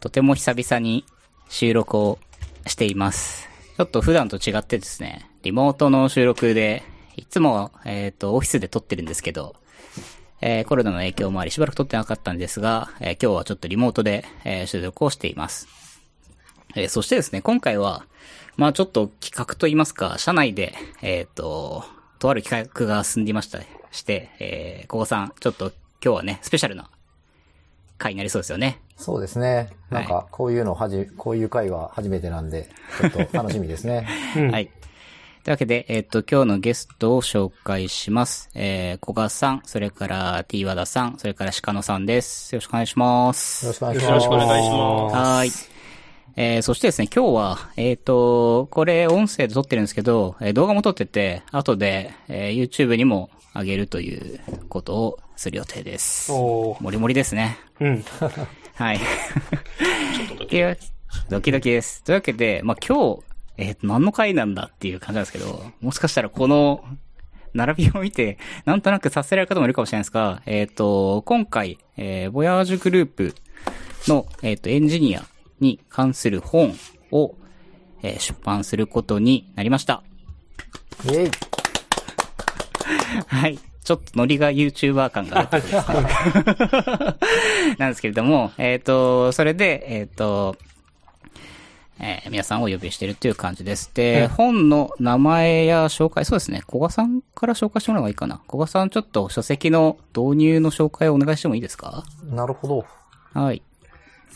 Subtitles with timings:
[0.00, 1.04] とても久々に
[1.48, 2.18] 収録を
[2.66, 3.48] しています。
[3.76, 6.84] ちょっと普段と違ってですね、リモートの収録で、
[7.16, 9.56] いつも、えっ、と、オフィスで撮ってるんですけど、
[10.40, 15.66] えーコロナの影響もありしばらく撮ってなかったんですが、えー今日はちょっとリモートで、え収録をしています。
[16.76, 18.04] えそしてですね、今回は、
[18.56, 21.84] まあちょっと企画といいますか、社内で、えっ、と、
[22.20, 23.58] とある企画が進んでいました、
[23.90, 25.72] して、えー、ここさん、ちょっと
[26.04, 26.88] 今日はね、スペシャルな
[27.98, 28.80] 回になりそうですよね。
[28.96, 29.70] そうですね。
[29.90, 32.68] なんか、こういうのはじ、こういう回は初めてなんで、
[33.00, 34.06] ちょっと楽しみですね。
[34.50, 34.70] はい。
[35.44, 38.50] というわけで、えっ、と、今日のゲストを紹介します。
[38.54, 42.54] えー、小賀さん、それから T 和田さん、それから鹿野さんです。
[42.54, 43.64] よろしくお願いします。
[43.64, 44.10] よろしくお願いします。
[44.10, 45.16] よろしくお願いします。
[45.16, 45.77] はーい。
[46.40, 54.38] えー、そしてですね、今日は、えっ、と、これ音声で撮ってるんですけど、えー動画も撮ってて、後で、えー YouTube にも上げるという
[54.68, 56.30] ことをする予定です。
[56.30, 57.58] おーもりもりですね。
[57.80, 58.04] うん。
[58.76, 58.98] はい。
[58.98, 60.56] ちょっとだけ。
[60.56, 60.76] いや
[61.28, 62.04] ドキドキです。
[62.04, 63.22] というわけで、まあ、今日、
[63.56, 66.84] えー何の回なんだっていう感じなんですけど、もしかしたらこの、
[67.52, 73.34] 並びを見て、なんとなくさせられる方もいるかもしれないですが、えっ、と、今回、えー、ボヤージュグループ
[74.06, 75.26] の、えっ、と、エンジニア
[75.60, 76.74] に関する本
[77.10, 77.34] を、
[78.02, 80.02] えー出版することになりました。
[81.04, 81.30] イェイ
[83.26, 83.58] はい。
[83.84, 86.16] ちょっとノリが YouTuber 感があるところです
[87.72, 87.76] ね。
[87.78, 90.56] なんですけれども、えっ、と、それで、えっ、と、
[92.00, 93.90] えー皆さんをお呼びしているという感じです。
[93.94, 98.40] で、本の名前や紹介、そうですね、小賀さんから紹介してもらうのがいいかな。
[98.46, 102.04] 小賀さん、ちょっと書籍の導入の紹介をお願いしてもいいですか？
[102.24, 102.84] なるほど。
[103.34, 103.62] はい。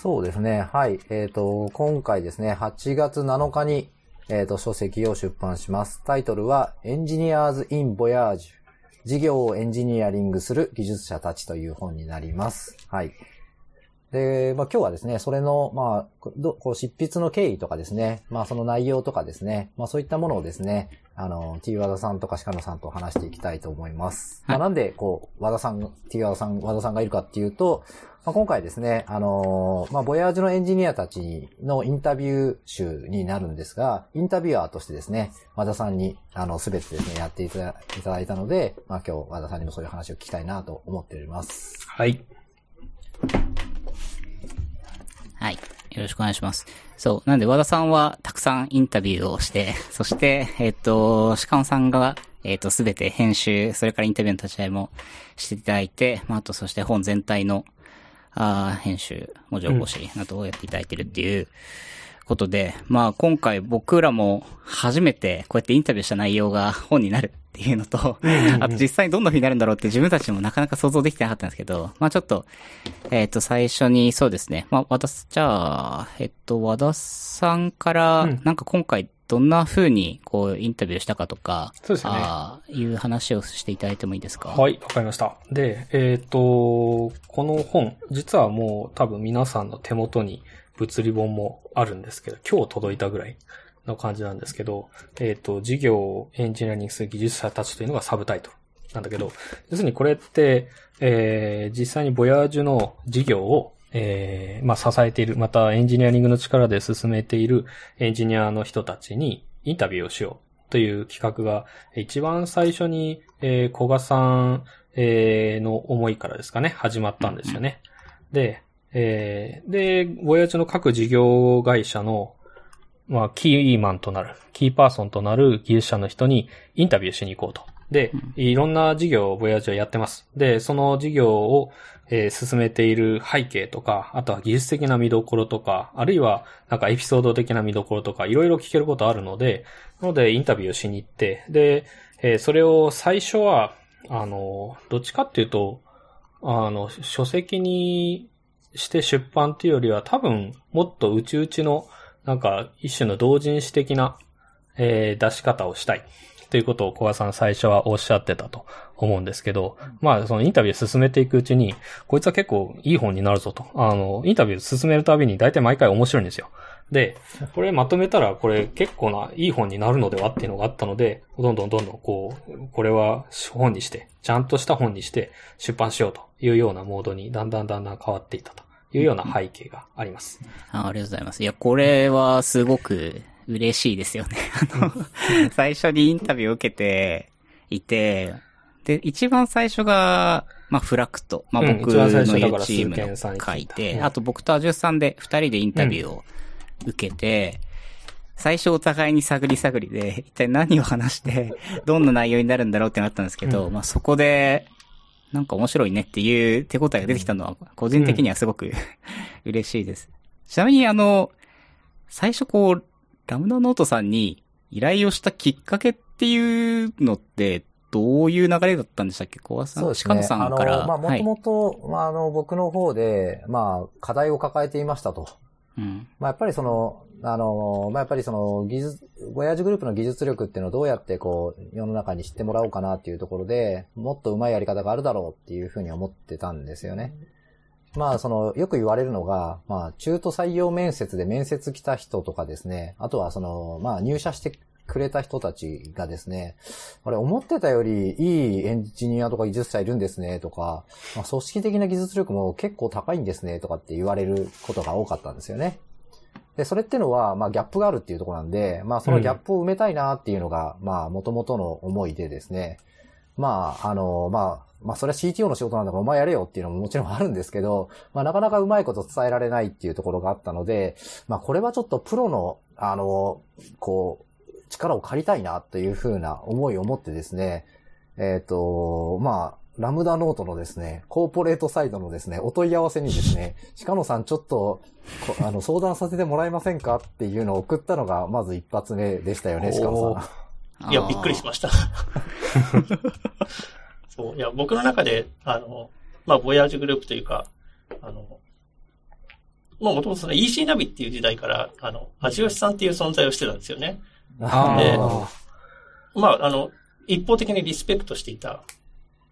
[0.02, 0.68] そうですね。
[0.72, 0.98] はい。
[1.10, 3.88] えっ、と、今回ですね、8月7日に、
[4.28, 6.02] えっ、と、書籍を出版します。
[6.04, 8.52] タイトルは、エンジニアーズ・イン・ボヤージュ。
[9.04, 12.76] 事業をエンジニアリングする技術者たちという本になります。
[12.88, 13.12] はい。
[14.10, 24.42] で、まあ今日はですね、それの、まあ、こどこう執筆の経緯とかですね、まあその内容とかですね、まあそういったものをですね、あの、T 和田さんとか鹿野さんと話していきたいと思います。
[24.46, 27.84] はいまあなんで、こう、和田さん、T 和田さん、和田さんがいるかっていうと、
[28.24, 41.84] まあ、今回ですね、あのーまあ、ボヤージュのエンジニアたちのインタビュー集になるんですが、インタビュアーとしてですね、和田さんに、あの、すべてですね、やっていただいただいたので、まあ、今日和田さんにもそういう話を聞きたいなと思っております。
[41.88, 42.24] はい。
[45.34, 45.54] はい。
[45.54, 46.66] よろしくお願いします。
[46.96, 47.28] そう。
[47.28, 54.90] なんで、和田さんはたくさんインタビューをして、 そして、えっ、と、鹿野さんが、えっ、と、すべて編集、それからインタビューの立ち会いも
[55.34, 57.64] していただいて、まあ、あと、そして本全体の、
[58.34, 61.48] あー編集、文字起こしなどをやっていただいてるっていう
[62.24, 68.18] ことで、まあ、今回僕らも初めてこうやってインタビューした内容が本になるっていうのと、
[68.60, 72.46] あと実際にどんな風になるんだろうって自分たちもなかなか想像できてなかったんですけど、まあちょっと、
[73.10, 74.66] えっ、と、最初にそうですね。
[74.70, 84.50] まあ、和田、じゃあ、えっと、和田さんから、うんなんか今回どんな風にこうインタビューしたかとか、そうですねあーいう話をしていただいてもいいですか？
[84.50, 85.38] はい、わかりました。
[85.50, 90.42] で、えっ、と、この本、実はもう多分皆さんの手元に
[90.76, 93.38] 物理本もあるんですけど、今日届いたぐらい
[93.86, 98.56] の感じなんですけど、えっ、と、事業をエンジニアリングする技術者たちというのがサブタイトル
[98.92, 99.32] なんだけど、
[99.70, 100.68] 要するにこれって、
[101.00, 107.66] えー実際にボヤージュの事業をえーまあ、支えている、またエンジニアリングの力で進めている
[107.98, 114.64] エンジニアの人たちにインタビューをしようという企画が、一番最初に、えー、小賀さん、
[114.94, 117.80] えーの思いからですかね、始まったんですよね。
[118.32, 122.34] で、えーで、ボヤの各事業会社の、
[123.08, 127.62] まあ、キーマンとなる、キーパーソンとなる技術者の人にインタビューしに行こうと。
[127.90, 130.28] で、いろんな事業をボヤージュはやってます。
[130.34, 131.72] で、その事業を、
[132.14, 139.64] えー進めている背景とか、あとは技術的な見どころとか、あるいはなんかエピソード的な見どころとか、いろいろ聞けることあるので、
[139.98, 141.86] なのでインタビューをしに行って、で、
[142.20, 143.72] えーそれを最初は、
[144.10, 145.80] あの、どっちかっていうと、
[146.42, 148.28] あの、書籍に
[148.74, 151.88] して出版っていうよりは多分もっと内々の
[152.24, 154.18] なんか一種の同人誌的な、
[154.76, 156.04] えー出し方をしたい。
[156.52, 158.66] ということを小川さん最初はおっしゃってたと
[158.98, 161.74] 思うんですけど、まあそのインタビュー進めていくうちに、
[162.06, 163.64] こいつは結構いい本になるぞと。
[163.74, 166.50] あの、インタビュー進めるたびに大体毎回面白いんですよ。
[166.90, 167.16] で、
[167.54, 178.62] これまとめたらこれ結構ないい本になるのではっていうのがあったので、どんどんどんどんこう、これは本にして、ちゃんとした本にして出版しようというようなモードにだんだんだんだん変わっていったと
[178.92, 180.38] いうような背景があります。
[180.70, 181.42] あありがとうございます。
[181.42, 183.22] いや、これはすごく
[183.54, 184.36] 嬉しいですよね。
[184.72, 184.92] あの、
[185.52, 187.30] 最初にインタビューを受けて
[187.70, 188.34] いて、
[188.84, 191.44] で、一番最初が、まあ、フラクト。
[191.50, 194.04] まあ、うん僕のいう初だからチームの書いて、うん。
[194.04, 196.24] あと僕とアジュさんで二人でインタビューを
[196.86, 197.60] 受けて、
[198.36, 201.52] 最初お互いに探り探りで、一体何を話して、
[201.84, 203.72] どんな内容になるんだろうってなったんですけど、うん。
[203.72, 204.66] まあ、そこで、
[205.32, 208.72] なんか面白いねっていう手応えが出てきたのは、個人的にはすごく
[209.44, 210.10] 嬉しいです。
[210.46, 211.30] ちなみにあの、
[212.08, 212.84] 最初こう、
[213.26, 219.38] ラムダノートさんに依頼をしたきっかけっていうのって、どういう流れだったんでしたっけ？
[219.38, 220.08] 小川さん、そうですね。
[220.08, 220.78] 鹿野さんから。
[220.78, 225.28] あの、まあ、もはいともと、まあ、あの、僕の方で、まあ、課題を抱えていましたと。
[225.76, 226.06] うん。
[226.18, 237.12] まあ、やっぱりその、あの、まあ、やっぱりその、技術、ボヤージュグループの技術力っていうのをどうやってこう、世の中に知ってもらおうかなっていうところで、もっと上手いやり方があるだろうっていうふうに思ってたんですよね。
[237.96, 246.56] まあ、その、よく言われるのが、まあ、中途採用面接で面接来た人とかですね、あとはその、まあ、入社してくれた人たちがですね、
[247.04, 250.84] あれ、思ってたよりいいエンジニアとか技術者いるんですね、とか、
[251.16, 255.78] まあ、組織的な技術力も結構高いんですね、とかって言われることが多かったんですよね。
[256.56, 262.78] で、それってのは、まあ、ギャップがあるっていうところなんで、まあ、そのギャップを埋めたいなっていうのが、まあ、元々の思いでですね、
[263.36, 270.96] まあ、あの、まあ、まあ、それは CTO の仕事なんだからお前やれよっていうのももちろんあるんですけど、まあ、なかなかうまいこと伝えられないっていうところがあったので、
[271.28, 273.42] まあ、これはちょっとプロの、あの、
[273.78, 277.66] こう、力を借りたいなというふうな思いを持ってですね、
[278.16, 283.56] えっ、と、まあ、ラムダノートのですね、コーポレートサイドのですね、お問い合わせにですね、
[283.86, 284.82] 鹿野さんちょっと、
[285.26, 290.28] こあの、相談させてもらえませんかっていうのを送ったのが、まず一発目でしたよね、鹿野さ
[290.88, 290.90] ん。
[290.90, 291.70] いや、びっくりしました。
[294.14, 295.88] そう、いや、僕の中で、あの、
[296.26, 297.46] まあ、ボヤージュグループというか、
[298.02, 298.38] あの、
[299.80, 304.00] まあ、もともとその EC ナビっていう時代から、あの、味吉さんっていう存在をしてたんですよね。
[304.40, 305.28] あであ。
[306.14, 306.70] まあ、あの、
[307.06, 308.62] 一方的にリスペクトしていた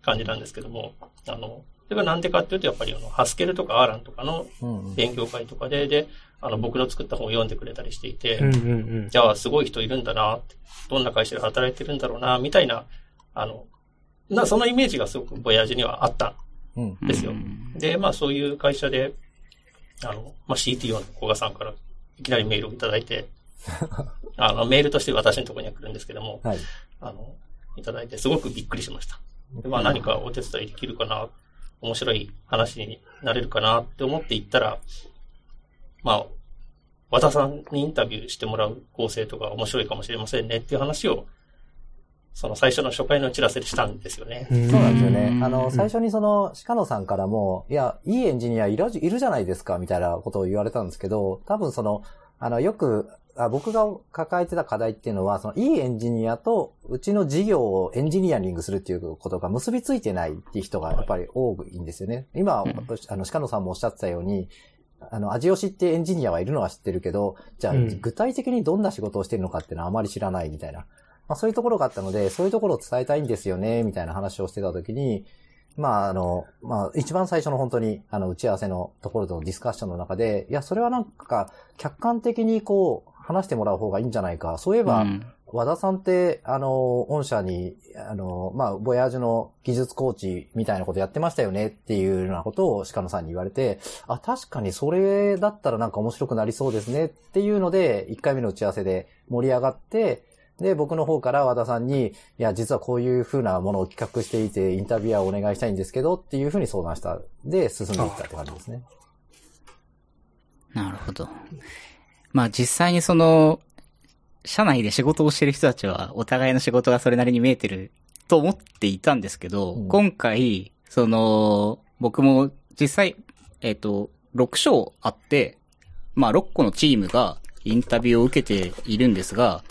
[0.01, 0.95] 感じなんですけども、
[1.29, 6.09] あの、それがなんでかっていうと、やっぱりあの、ハスケルとかアーランとかのうんうん勉強会とかで、で、
[6.41, 9.09] あの、僕の作った本を読んでくれたりしていて、うんうんうん。
[9.11, 10.41] じゃあ、すごい人いるんだな
[10.89, 12.87] どんな会社で働いてるんだろうな、みたいな、
[13.35, 13.67] あの、
[14.31, 16.35] な、そのイメージがすごくボヤージュにはあった
[16.77, 17.33] うんんですよ。
[17.33, 19.13] うんで、まあそういう会社で、
[20.05, 21.73] あの、まあ CTO の古賀さんから
[22.19, 23.27] いきなりメールをいただいて、
[24.37, 26.59] あの、メールとして私のところには来るんですけども、はい。
[27.01, 27.35] あの、
[27.77, 29.21] いただいてすごくびっくりしました。
[29.53, 31.29] でまあ何かお手伝いできるかな、
[31.81, 34.79] 面白い話になれるかなって思って行ったら、
[36.03, 36.27] まあ、
[37.11, 41.27] 和田さんにインタビューしてもらう構成とか面白いかもしれませんねっていう話を、
[42.33, 44.47] その最初の初回の打ち合わせでしたんですよね。
[44.51, 45.15] そうなんですようん。
[45.15, 52.03] ねあの、最初にその、鹿野さんからも、いや、いいエンジニアいるいるじゃないですか、みたいなことを言われたんですけど、多分その、
[52.39, 62.27] あの、よく、あ僕が抱えてた課題っていうのは、その、いいエンジニアと、うちの事業をエンジニアリングするっていうことが結びついてないっていう人がやっぱり多いんですよね。
[62.35, 64.49] 今、うんあの、鹿野さんもおっしゃってたように、
[65.11, 70.87] あの、味吉ってエンジニアはいるのは知ってるけど、じゃあ、うん具体的にどんな仕事をしてるのかっていうのはあまり知らないみたいな。
[71.31, 75.25] まあそういうところがあったので、そういうところを伝えたいんですよね、みたいな話をしてたときに、
[75.77, 84.59] まああの、まあ一番最初の本当にあの打ち合わせのところとのディスカッションの中で、いや、それはなんか客観的にこう話してもらう方がいいんじゃないか。
[84.59, 87.75] そういえば、うん和田さんって、あの、御社に、
[88.09, 100.30] あの、まあ、ボヤージュの技術コーチみたいなことやってましたよねっていうようなことを鹿野さんに言われて、あ、確かにそれだったらなんか面白くなりそうですねっていうので、1回目の打ち合わせで盛り上がって、
[100.61, 107.21] で、僕の方から和田さんに、いや、実はこういう風なものを企画していて、インタビュアーをお願いしたいんですけどっていう風に相談した。
[107.45, 108.83] で、進んでいったって感じですね。
[110.75, 111.29] なるほど。
[112.33, 113.61] まあ実際にその、
[114.45, 117.91] 社内で仕事をしてる人たちは、お互いの仕事がそれなりに見えてる
[118.29, 123.17] と思っていたんですけど、うん今回、その、僕も実際、
[123.61, 125.59] えっ、と、6章あって、
[126.15, 129.63] まあ6個のチームがインタビューを受けているんですが、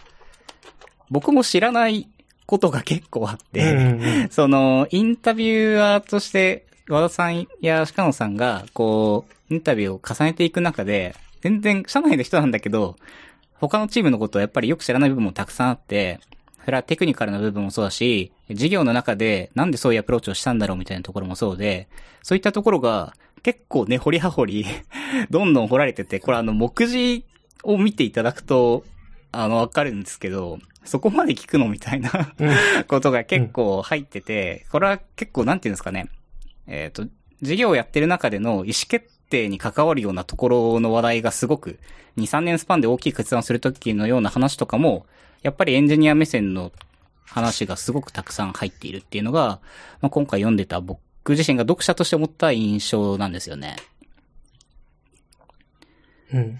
[1.10, 2.08] 僕も知らない
[2.46, 4.30] ことが結構あって、うんうんうん。
[4.30, 12.96] その、インタビュアーとして、和田さんや鹿野さんが、こう、インタビューを重ねていく中で、全然、社内の人なんだけど、
[13.60, 16.20] 他のチームのことをやっぱりよく知らない部分もたくさんあって、
[16.63, 21.88] それはテクニカルな部分もそうだし、事業の中でなんでそういうアプローチをしたんだろうみたいなところもそうで、
[22.24, 23.13] そういったところが
[23.44, 24.66] 結構ね、掘り葉掘り、
[25.30, 27.25] どんどん掘られてて、これあの、目次
[27.63, 28.84] を見ていただくと、
[29.32, 32.34] あの、わかるんですけど、そこまで聞くのみたいな
[32.88, 36.10] ことが結構入ってて、これは結構なんていうんですかね。
[36.68, 37.06] えっ、と、
[37.42, 41.80] 事業をやってる中での意思決定に関わるようなところの話題がすごく、
[42.18, 45.06] 2、3年スパンで大きい決断をするときのような話とかも、
[45.42, 46.72] やっぱりエンジニア目線の
[47.26, 49.60] 話がすごくたくさん入っているっていうのが、
[50.02, 53.76] まあ、今回読んでた僕自身が読者として思った印象なんですよね。
[56.34, 56.60] うん。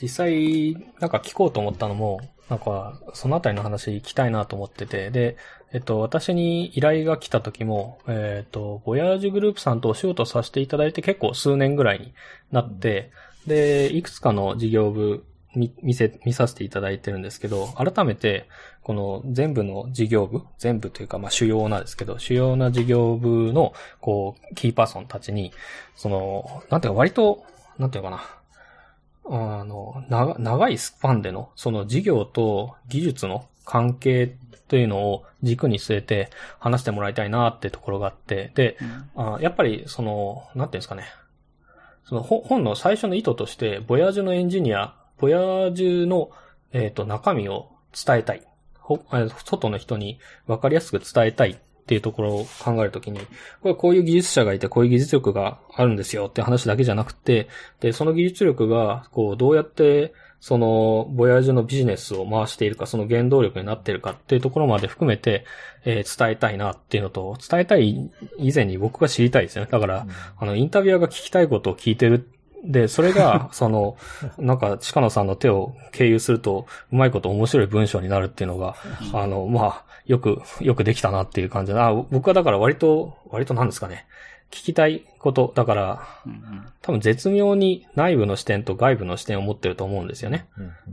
[0.00, 5.36] 実際、なんか聞こうと思ったのも、なんか、そのあたりの話聞きたいなと思ってて、で、
[5.72, 12.14] えっと、私に依頼が来た時も、えっと、ボヤージュグループさんとお仕事させていただいて結構数年ぐらいに
[12.50, 13.10] なって、
[13.46, 15.24] で、いくつかの事業部
[15.54, 18.48] 見、見せ、見させていただいてるんですけど、改めて、
[18.82, 25.52] この全部の事業部、全部というか、まあ主要なですけど、主要な事業部の、こう、キーパーソンたちに、
[25.96, 27.44] その、なんていうか割と、
[27.78, 28.37] なんていうかな、
[29.30, 34.34] あの、長長いスパンでの、その事業と技術の関係
[34.68, 38.78] というのを軸に据えて話してもらいたいなってところがあって、で、
[39.14, 41.04] あやっぱりその、なんていうんですかね。
[42.04, 46.30] その本の最初の意図として、ボヤージュのエンジニア、ボヤージュの、
[46.72, 48.42] えっ、ー、と、中身を伝えたい。
[49.44, 53.18] 外の人に分かりやすく伝えたいっていうところを考えるときに、
[53.62, 57.48] これこういう技術者がいて、こういう技術力があるんですよって話だけじゃなくて、
[57.80, 65.46] で、その技術力が、こう、どうやって、その、ボヤージュのビジネスを回しているか、その原動力になっているかっていうところまで含めて、
[65.86, 69.70] えー、伝えたいなっていうのと、伝えたい以前に僕が知りたいですよね。
[69.72, 72.28] だから、うん、あの、インタビュアーが聞きたいことを聞いてる。
[72.64, 73.96] で、それが、 その、
[74.36, 78.76] なんか、鹿野さんの手を経由すると、うまいこと面白い文章になるっていうのが、
[79.14, 84.06] あの、まあ、よく、よくできたなっていう感じで、あ僕はだから割と、割となんですかね。
[84.50, 86.08] 聞きたいこと、だから、
[86.80, 90.48] 多分絶妙に内部の視点と外部の視点を持ってると思うんですよね。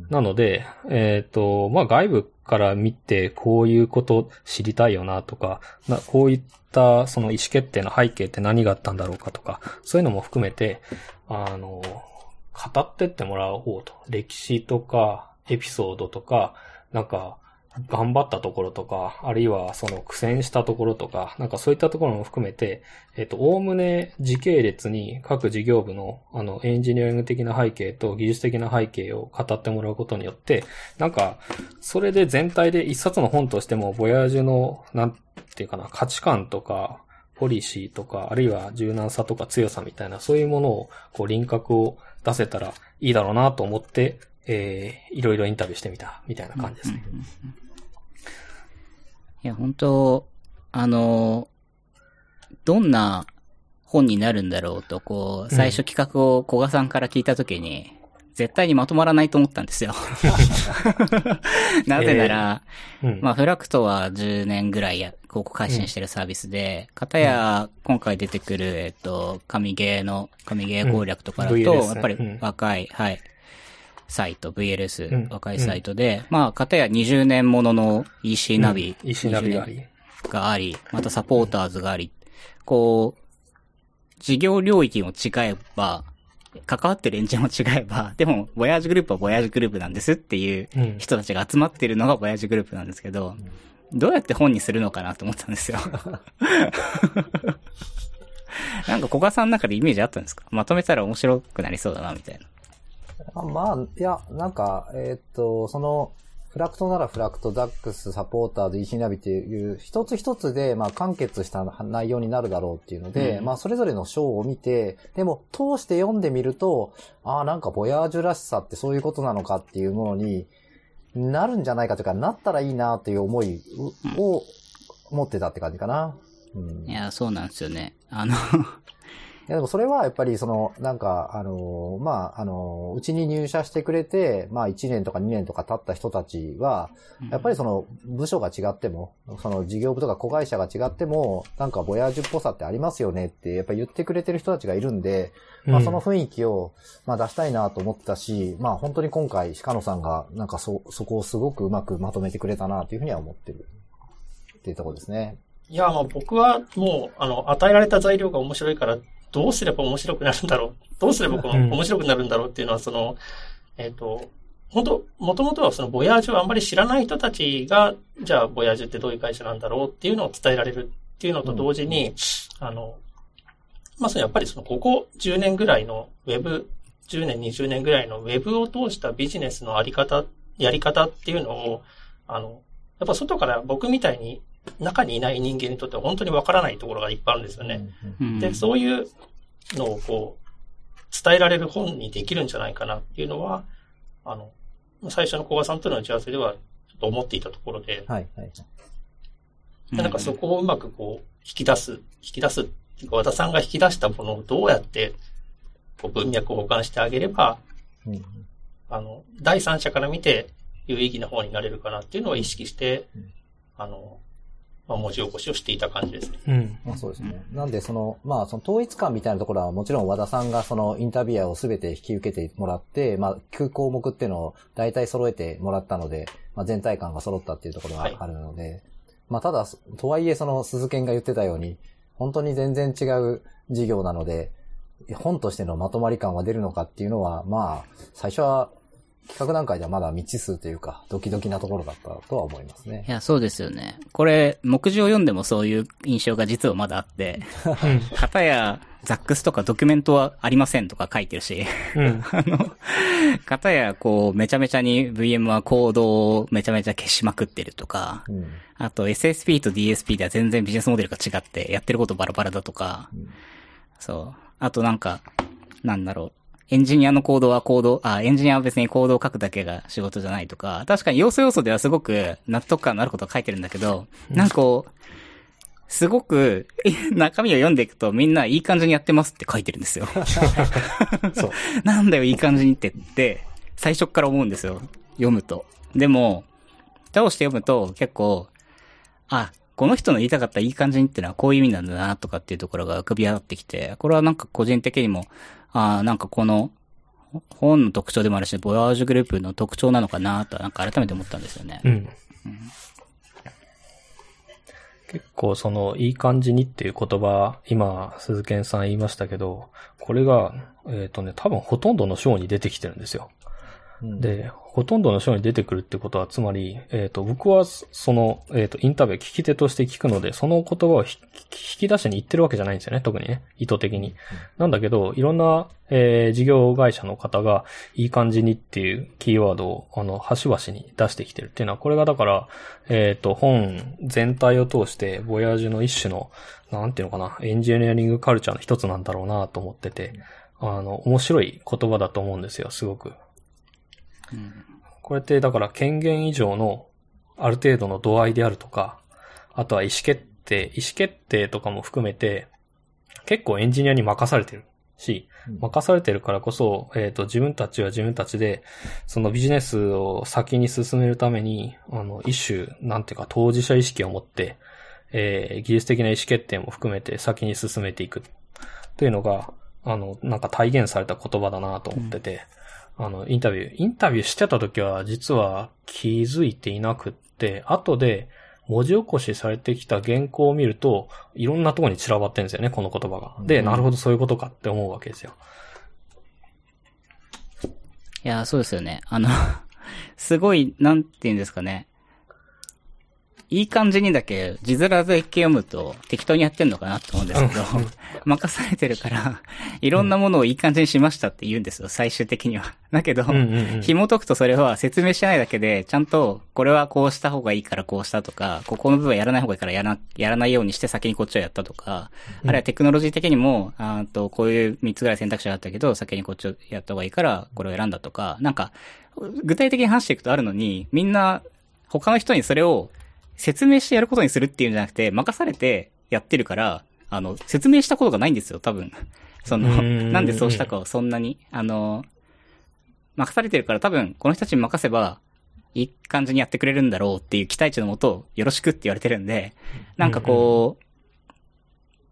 [0.09, 6.41] なので、えっ、ー、と、まあ、外部から見てこういうこと知りたいよなとか、なこういっ
[6.73, 10.81] たその意思決定の背景って何があったんだろうかとか、そういうのも含めて、
[11.29, 11.81] あの、
[12.73, 13.93] 語ってってもらおうと。
[14.09, 16.55] 歴史とか、エピソードとか、
[16.91, 17.37] なんか、
[17.89, 22.81] 頑張ったところとか、あるいはその苦戦したところとか、なんかそういったところも含めて、
[23.17, 30.63] えっと、おおむね時系列に各事業部の、あの、エンジニアリング的な背景と技術的な背景を語ってもらうことによって、
[30.97, 31.37] なんか、
[31.81, 35.17] それで全体で一冊の本としても、ボヤージュの、なん
[35.55, 37.01] ていうかな、価値観とか、
[37.35, 47.03] ポリシーとか、あるいは柔軟さとか強さみたいな、そういうものを、こう、輪郭を出せたらいいだろうなと思って、えー、いろいろインタビューしてみた、みたいな感じですね。
[49.45, 50.27] いや、本当
[50.71, 51.49] あの、
[52.65, 53.27] どんな
[53.83, 57.93] 本になるんだろうと、こう、最初企画を古賀さんから聞いたときに、
[58.33, 59.93] 絶対にまとまらないと思ったんですよ。
[61.85, 62.61] なぜなら、
[63.03, 63.17] えー。
[63.17, 73.21] うん、まあ、フラクトは10年ぐらいや、広告配信してるサービスで、かたや、今回出てくる、えっと、神ゲーの、神ゲー攻略とかだと、やっぱり若い、はい、
[74.07, 79.83] サイト、VLS、若いサイトで、まあ、かたや20年ものの EC ナビ、EC ナビがあり、
[80.29, 82.11] があり、またサポーターズがあり、
[82.65, 83.21] こう、
[84.19, 86.03] 事業領域も違えば、
[86.65, 90.69] 関わってるエンジンも違えば、でも、ボヤージュグループはボヤージュグループなんですっていう
[90.99, 93.35] 人たちが集まってるのがボヤージュグループなんですけど、
[93.93, 95.77] どうやって本にするのかなと思ったんですよ。
[98.87, 100.45] なんか、小賀さんの中でイメージあったんですか？
[100.51, 102.45] まとめたら面白くなりそうだな、みたいな。
[103.33, 106.11] あまあ、いや、なんか、えー、っと、その、
[106.49, 116.93] フラクトならフラクト、ダックス、サポーターで EC ナビっていう、一つ一つで、まあ、完結した内容になるだろうっていうので、うん、まあ、それぞれの章を見て、でも、通して読んでみると、
[117.25, 120.45] ああ、なんか、ボヤージュらしさってそういうことなのかっていうものに
[121.13, 123.61] なるんじゃないかというか、なったらいいなという思い
[124.17, 124.43] を
[125.11, 126.15] 持ってたって感じかな。
[126.53, 127.95] うん、いや、そうなんですよね。
[128.09, 128.33] あの
[129.47, 136.89] いやでもそれはやっぱりその、なんか、あの、まあ、あの、うちに入社してくれて、まあ1年とか2年とか経った人たちは、
[137.29, 145.31] やっぱりその部署が違っても、その事業部とか子会社が違っても、なんかボヤージュっぽさってありますよねって、やっぱり言ってくれてる人たちがいるんで、
[145.67, 146.73] まあその雰囲気を、
[147.05, 153.67] まあ出したいなと思ってたし、まあ本当に今回鹿野さんがなんかそ、そこをすごくうまくまとめてくれたなというふうには思ってる。
[154.57, 155.37] っていうところですね。
[155.69, 158.97] いや、まあ僕はもう、あの、与えられた材料が面白いから
[159.35, 160.75] どうすれば面白くなるんだろう？
[160.97, 163.17] どうすればこの面白くなるんだろうっていうのは、その、
[163.77, 164.29] えっ、ー、と、
[164.69, 172.13] 本当もともとはそのボヤージュをあんまり知らない人たちが、じゃあボヤージュってどういう会社なんだろうっていうのを伝えられるっていうのと同時に、
[172.61, 172.95] うん、あの、
[173.99, 176.69] まあ、そのやっぱりそのここ10年ぐらいのウェブ、
[177.09, 180.23] 10年、20年ぐらいのウェブを通したビジネスのあり方、
[180.57, 181.83] やり方っていうのを、
[182.25, 182.61] あの、
[182.99, 184.41] やっぱ外から僕みたいに
[184.79, 187.89] 中にいない人間にとっては本当にわからないところがいっぱいあるんですよね。
[188.39, 189.07] で、そういう
[189.73, 193.63] のをこう、伝えられる本にできるんじゃないかなっていうのは、
[194.23, 194.51] あの、
[195.09, 196.55] 最初の小川さんとの打ち合わせでは、
[196.95, 198.51] っと思っていたところで、はい、はい。
[199.91, 201.99] うなんかそこをうまくこう、引き出す、引
[202.33, 205.13] き出すっていうか、和田さんが引き出したものをどうやって、
[206.01, 207.57] こう文脈を保管してあげれば、
[208.05, 208.25] うん
[208.89, 210.47] あの、第三者から見て
[210.87, 213.33] 有意義な方になれるかなっていうのを意識してうん、
[213.77, 214.19] あの、
[214.87, 216.39] まあ、文字起こしをしていた感じですね。
[216.47, 216.77] うん。
[216.85, 217.43] まあそうですね。
[217.51, 228.83] なんで、その、まあ、その統一感みたいなところはもちろん和田さんがそのインタビュアーをすべて引き受けてもらって、まあ、9項目っていうのを大体揃えてもらったので、まあ、全体感が揃ったっていうところがあるので、
[229.29, 229.65] まあ、ただ、
[229.97, 231.77] とはいえその鈴研が言ってたように、
[232.13, 234.51] 本当に全然違う事業なので、
[235.15, 238.69] 本としてのまとまり感は出るのかっていうのは、まあ、最初は
[239.27, 243.11] 企画段階ではまだ未知数というか、ドキドキなところだったとは思いますねい。
[243.11, 243.99] や、そうですよね。
[244.11, 247.41] これ、目次を読んでもそういう印象が実はまだあって、
[248.15, 251.65] 片や、ザックスとかドキュメントはありませんとか書いてるし、
[251.95, 252.23] うん。
[252.31, 252.71] あの、
[253.45, 258.47] 片や、こう、めちゃめちゃに VM はコードをめちゃめちゃ消しまくってるとか、うん。
[258.77, 263.27] あと SSP と DSP では全然ビジネスモデルが違って、やってることバラバラだとか、ん
[263.99, 264.41] そう。
[264.59, 265.21] あとなんか、
[265.83, 266.31] なんだろう。
[266.69, 274.91] エンジニアのコードはコード、あ、エンジニアは別にコードを書くだけが仕事じゃないとか、確かに要素要素ではすごく納得感のあることを書いてるんだけど、なんかこう、
[275.87, 276.67] すごく、
[277.11, 280.07] 中身を読んでいくとみんないい感じにやってますって書いてるんですよ。
[281.35, 281.51] そう。
[281.85, 283.45] なんだよ、いい感じにってって、
[283.75, 284.81] 最初っから思うんですよ。
[285.13, 285.65] 読むと。
[285.95, 286.43] でも、
[287.13, 288.47] 倒して読むと結構、
[289.29, 295.25] あ、この人の言いたかったいい感じにってのはこういう意味なんだなとかっていうところが浮かび上がってきて、これはなんか個人的にも、
[295.77, 296.71] あなんかこの、
[297.49, 301.81] 本の特徴でもあるし、ボヤージュグループの特徴なのかなと、なんか改めて思ったんですよね。
[301.83, 302.09] うん。
[305.09, 310.53] 結構その、いい感じにっていう言葉、今、鈴賢さん言いましたけど、これが、
[310.87, 313.29] えっ、とね、多分ほとんどの章に出てきてるんですよ。
[314.01, 321.27] うん、で、ほとんどの章に出てくるってことは、つまり、えっ、と、僕は、その、えっ、と、インタビュー聞き手として聞くので、その言葉をひ引
[321.79, 324.15] き出しに言ってるわけじゃないんですよね、特にね、意図的に。
[324.57, 327.63] なんだけど、いろんな、えー事業会社の方が、
[327.93, 332.49] いい感じにっていうキーワードを、あの、端々に出してきてるっていうのは、これがだから、
[332.89, 336.31] えっ、と、本全体を通して、ボヤージュの一種の、
[336.69, 340.19] なんていうのかな、エンジニアリングカルチャーの一つなんだろうなと思ってて、
[340.59, 343.13] あの、面白い言葉だと思うんですよ、すごく。
[345.01, 346.87] これってだから権限以上の
[347.37, 348.99] ある程度の度合いであるとか、
[349.53, 352.47] あとは意思決定、意思決定とかも含めて、
[353.25, 354.63] 結構エンジニアに任されてる
[354.97, 355.27] し、
[355.59, 358.63] 任されてるからこそ、えっ、と、自分たちは自分たちで、
[359.07, 364.57] そのビジネスを先に進めるために、あの、一種、なんていうか、当事者意識を持って、
[365.11, 368.23] えー技術的な意思決定も含めて先に進めていく。
[368.97, 372.41] というのが、あの、なんか体現された言葉だなと思ってて、
[372.97, 378.29] あの、インタビュー、インタビューしてた時は実は気づいていなくって、後で
[378.67, 383.35] 文字起こしされてきた原稿を見ると、いろんなところに散らばってるんですよね、この言葉が。
[383.45, 385.35] で、うんなるほどそういうことかって思うわけですよ。
[388.23, 389.01] いや、そうですよね。
[389.05, 389.29] あの、
[390.17, 391.87] すごい、なんて言うんですかね。
[393.49, 397.63] いい感じにだけ、字面だけ読むと適当にやってんのかなと思うんですけど、
[398.25, 399.41] 任されてるから、
[399.81, 402.73] いろんなものをいい感じにしましたって言うんですよ、最終的には。
[402.91, 403.81] だけど、うんうんうん。
[403.81, 412.09] 紐解くとそれは説明してないだけで、ちゃんと、これはこうした方がいいからこうしたとか、ここの部分はやらない方がいいからやらやらないようにして先にこっちをやったとか、
[412.43, 418.71] あるいはテクノロジー的にも、あーと、こういう3つぐらい選択肢があったけど、先にこっちをやった方がいいから、これを選んだとか、なんか、
[419.43, 421.41] 具体的に話していくとあるのに、みんな、
[421.87, 422.89] 他の人にそれを
[423.35, 428.91] 説明してやることにするっていうんじゃなくて、任されてやってるから、あの、説明したことがないんですよ、多分。
[429.43, 432.03] その、なんでそうしたかをそんなに、あの、
[433.15, 435.19] 任されてるから多分、この人たちに任せば、
[435.73, 439.53] いい感じにやってくれるんだろうっていう期待値のもと、よろしくって言われてるんで、
[439.97, 440.83] なんかこう、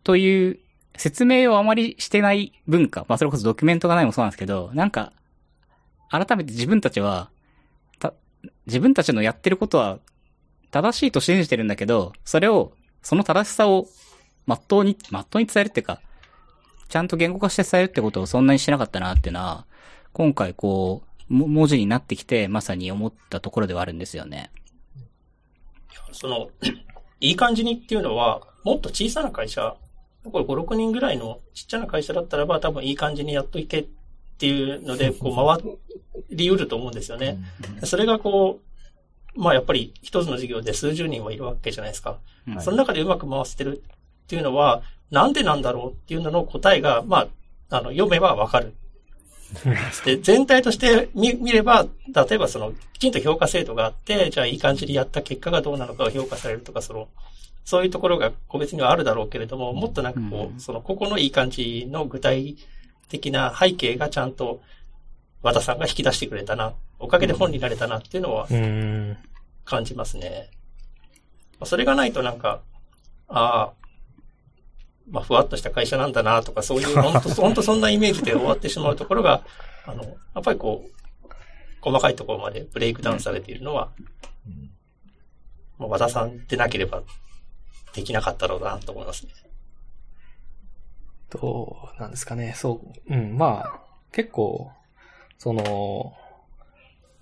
[0.03, 0.59] という、
[0.95, 5.11] 説明をあまりしてない文化、まあそれこそドキュメントがないもそうなんですけど、なんか、
[6.09, 7.31] 改めて自分たちは、
[7.99, 8.13] た、
[8.67, 9.99] 自分たちのやってることは、
[10.73, 13.85] 正しいと信じてるんだけど、それを、その正しさを、
[14.47, 16.01] まっとうに、まっとうに伝えるっていうか、
[16.89, 19.67] ちゃんと言語化して伝えるってことをそんなにしなかったなっていうのは、
[20.13, 24.49] 今回こう、も文字になってきて、まさに思ったところではあるんですよね。
[26.11, 26.49] その、
[27.21, 29.75] いい感じにっていうのは、もっと小さな会社、
[30.23, 33.85] これ5、6人ぐらいのちっちゃな会社だったらば、多分いい感じにやっといけっ
[34.39, 35.77] ていうので、こう 回
[36.31, 37.37] り得ると思うんですよね。
[37.83, 38.72] それがこう、
[39.35, 42.17] まあやっぱり一つの事業で数十人はいるわけじゃないですか。
[42.47, 43.83] うんその中でうまく回せてる
[44.25, 47.27] っていうのは、なんでなんだろうっていうのの答えが、ま
[47.69, 48.73] あ、あの、読めばわかる。
[50.05, 57.07] で、全体として見見れば、例えばその、きちんと評価制度があって、じゃあいい感じにやった結果がどうなのかが評価されるとか、その、
[57.65, 62.57] そういうところが個別にはあるだろうけれども、もっとなんかこう、うんその、ここのいい感じの具体
[63.09, 64.61] 的な背景がちゃんと、
[65.41, 69.17] 和田さんが引き出してくれたな、おかげで本になれたなっていうのはうん。
[69.65, 70.49] 感じますね。
[71.59, 72.61] まあそれがないとなんか、
[73.27, 73.73] ああ、
[75.09, 79.43] まあ、ふわっとした会社なんだなとか、そういう、 本当本当そんなイメージで終わってしまうところが、
[79.85, 81.29] あの、やっぱりこう、
[81.81, 83.91] 細かいところまでブレイクダウンされているのは、
[85.77, 87.03] まあ和田さんでなければ
[87.93, 89.33] できなかったろうなと思いますね。
[91.29, 92.53] どうなんですかね。
[92.55, 93.13] そう。
[93.13, 93.37] うん。
[93.37, 93.79] まあ、
[94.11, 94.71] 結構、
[95.37, 96.13] その、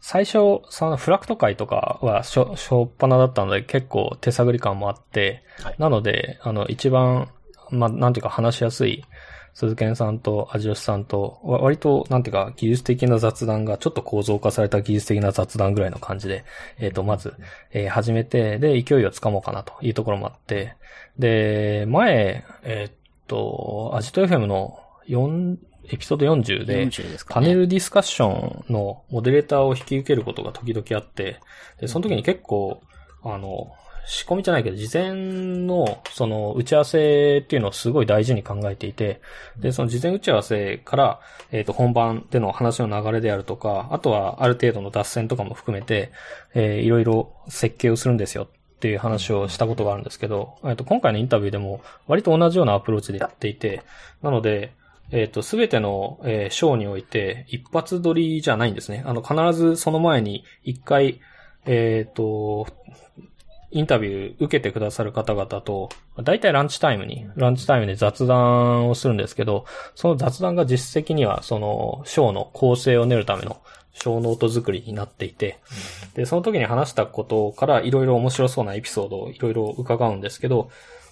[0.01, 5.75] 最初、そのフラクト会とかはしょ、しょっぱなだったので結構手探り感もあって、はい。
[5.77, 7.29] なので、あの、一番、
[7.69, 9.05] まあ、なんていうか話しやすい、
[9.53, 16.45] 鈴賢さんと味吉さんと、わ割と、なんていうか、技術的な雑談が、ちょっと構造化された技術的な雑談ぐらいの感じで、
[16.79, 17.35] えっ、と、まず、
[17.71, 20.75] えー始めて、で、勢いをつかもうかなというところもあって、
[21.19, 22.93] で、前、えっ、
[23.27, 25.57] と、アジト FM の4、
[25.91, 27.45] エピソード40で、40ですかね。
[27.45, 31.39] パネルディスカッションのモデレーターを引き受けることが時々あって、
[31.79, 32.81] でその時に結構、
[33.23, 33.71] あの、
[34.05, 35.11] 仕込みじゃないけど、事前
[35.67, 39.21] の、その、打ち合わせっていうのをすごい大事に考えていて、
[39.59, 41.19] で、その事前打ち合わせから、
[41.51, 46.11] えっ、と、本番での話の流れであるとか、あとはある程度の脱線とかも含めて、
[46.53, 48.47] えーいろいろ設計をするんですよっ
[48.79, 53.83] ていう話をしたことがあるんですけど、えっと、今回のインタビューでも割と同じようなアプローチでやっていて、
[54.23, 54.73] なので、
[55.11, 59.03] えっ、と、すべての、えーショーにおいて、一発撮りじゃないんですね。
[59.05, 61.19] あの、必ずその前に一回、
[61.65, 62.67] えっ、と、
[63.71, 65.89] インタビュー受けてくださる方々と、
[66.21, 73.61] だいたいランチタイムに、ランチタイムで雑談をするんですけど、その雑談が実質的には、その、ショーの構成を練るための、
[73.93, 75.59] ショーノート作りになっていて、
[76.15, 80.69] で、その時に話したことから、いろいろ面白そうなエピソードをいろいろ伺うんですけど、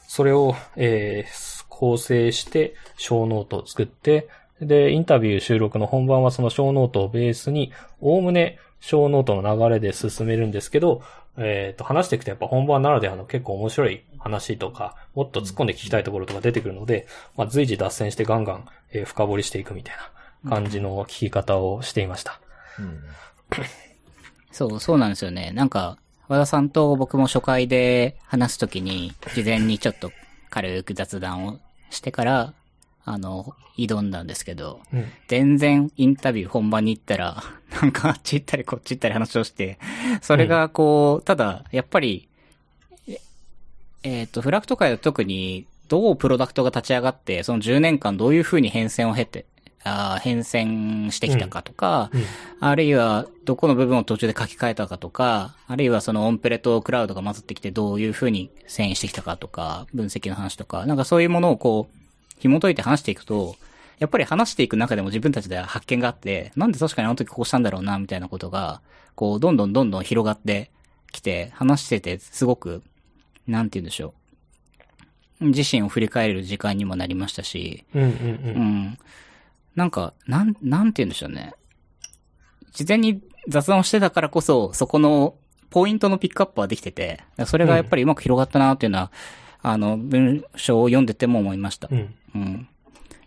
[0.07, 4.27] それを、えー構成して、ショーノートを作って、
[4.59, 11.01] で、インタビュー収録の本番はそのショーノートをベースに、おおむねショーノートの流れで進めるんですけど、
[11.37, 18.65] えっ、と、話していくとやっぱ本番ならではの結構面白い話とか、もっと突っ込んで聞きたいところとか出てくるので、まあ、随時脱線してガンガン、
[19.05, 19.95] 深掘りしていくみたい
[20.43, 22.41] な感じの聞き方をしていました。
[22.77, 22.99] うん
[24.51, 25.51] そう、そうなんですよね。
[25.53, 30.11] なんか、和田さんと僕も初回で話すときに、事前にちょっと
[30.49, 32.53] 軽く雑談をしてから、
[33.05, 35.05] あの、挑んだんですけど、うん。
[35.27, 37.43] 全然インタビュー本番に行ったら、
[37.81, 39.79] なんかあっち行ったりこっち行ったり話をして、
[40.21, 42.27] それがこう、ただ、やっぱり、
[43.07, 43.19] え
[44.03, 49.45] えっ、と、フラクト界は特に、どうプロダクトが立ち上がって、その10年間どういう風に変遷を経て、
[49.83, 52.23] あー変遷してきたかとか、うん
[52.61, 61.95] あるいはどこの部分を途中で書き換えたかとか、あるいはそのオンプレとクラウドが混ざってきてどういう風に遷移してきたかとか、分析の話とか、なんかそういうものをこう、
[62.39, 63.55] 紐解いて話していくと、
[63.99, 68.81] やっぱり話していく中でも自分たちでは発見があって、なんで確かにあの時こうしたんだろうな、みたいなことが、
[69.15, 70.69] こう、どんどんどんどん広がって
[71.11, 72.83] きて、話してて、すごく、
[73.47, 74.13] なんて言うんでしょ
[75.41, 75.45] う。
[75.47, 78.13] 自身を振り返れる時間にもなりましたし、うんうんう。
[78.13, 78.97] うんん。
[79.79, 81.53] なんか、なん、なんて言うんでしょうね。
[82.73, 85.35] 事前に雑談をしてたからこそ、そこの
[85.69, 89.11] ポイントのピックアップはできてて、それがやっぱりうまく広がったなっていうのは、
[89.61, 91.87] あの、文章を読んでても思いました。
[91.89, 92.13] うん。
[92.35, 92.67] うん。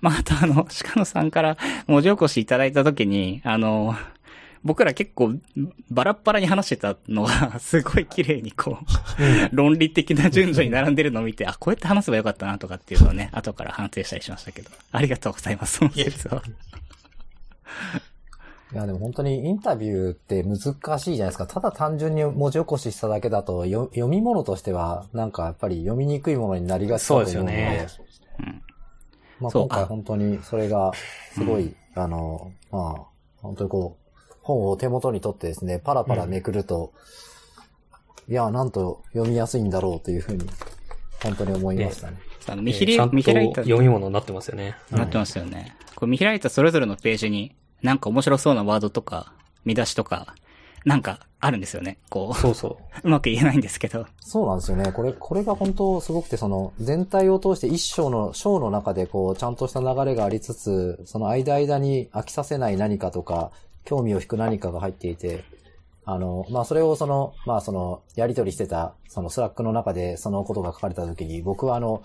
[0.02, 3.96] まあ、あとあの、鹿野さんから文字起こしいただいたときに、あの、
[4.64, 5.34] 僕ら結構
[5.90, 14.70] バラッバラに話してたのが、すごい綺麗にこう、論理的な順序に並んでるのを見て、あ、こうやって話せばよかったなとかっていうのをね、後から反省したりしましたけど。
[14.92, 16.42] ありがとうございます、その説は。
[18.72, 21.46] いや、でも本当にインタビューって難しいじゃないですか。
[21.46, 28.62] ただ単純に文字起こししただけだと、よ読み物としては、なんかやっぱり読みにくいものになりがちだと思うので、そうですうん。
[29.40, 30.92] まあ今回本当にそれが、
[31.34, 33.06] すごい、あの、まあ、
[33.42, 34.01] 本当にこう、
[34.42, 36.92] 本を手元に取ってですね、パラパラめくると、
[38.28, 40.46] いや、なんと読みやすいんだろうというふうに、
[41.22, 42.18] 本当に思いましたね。
[42.48, 44.74] あの、見開いえー開いた、読み物になってますよね。
[44.90, 45.76] なってますよね。
[45.94, 49.32] これ見開いたそれぞれのページに、なんか面白そうなワードとか、
[49.64, 50.34] 見出しとか、
[50.84, 51.98] なんかあるんですよね。
[52.10, 52.70] こそうそう。
[52.70, 54.06] う、うまく言えないんですけど。
[54.20, 54.90] そうなんですよね。
[54.92, 63.52] これ、これが本当すごくて、その、全体を通して一章の、章の中でこう、ちゃんとした流れがありつつ、その間間に飽きさせない何かとか、
[63.84, 65.44] 興味を引く何かが入っていて、
[66.04, 72.02] あの、まあ、それをその、まあ、その、やりとりしてた、その Slack の中でそのことが書かれたときに、僕はあの、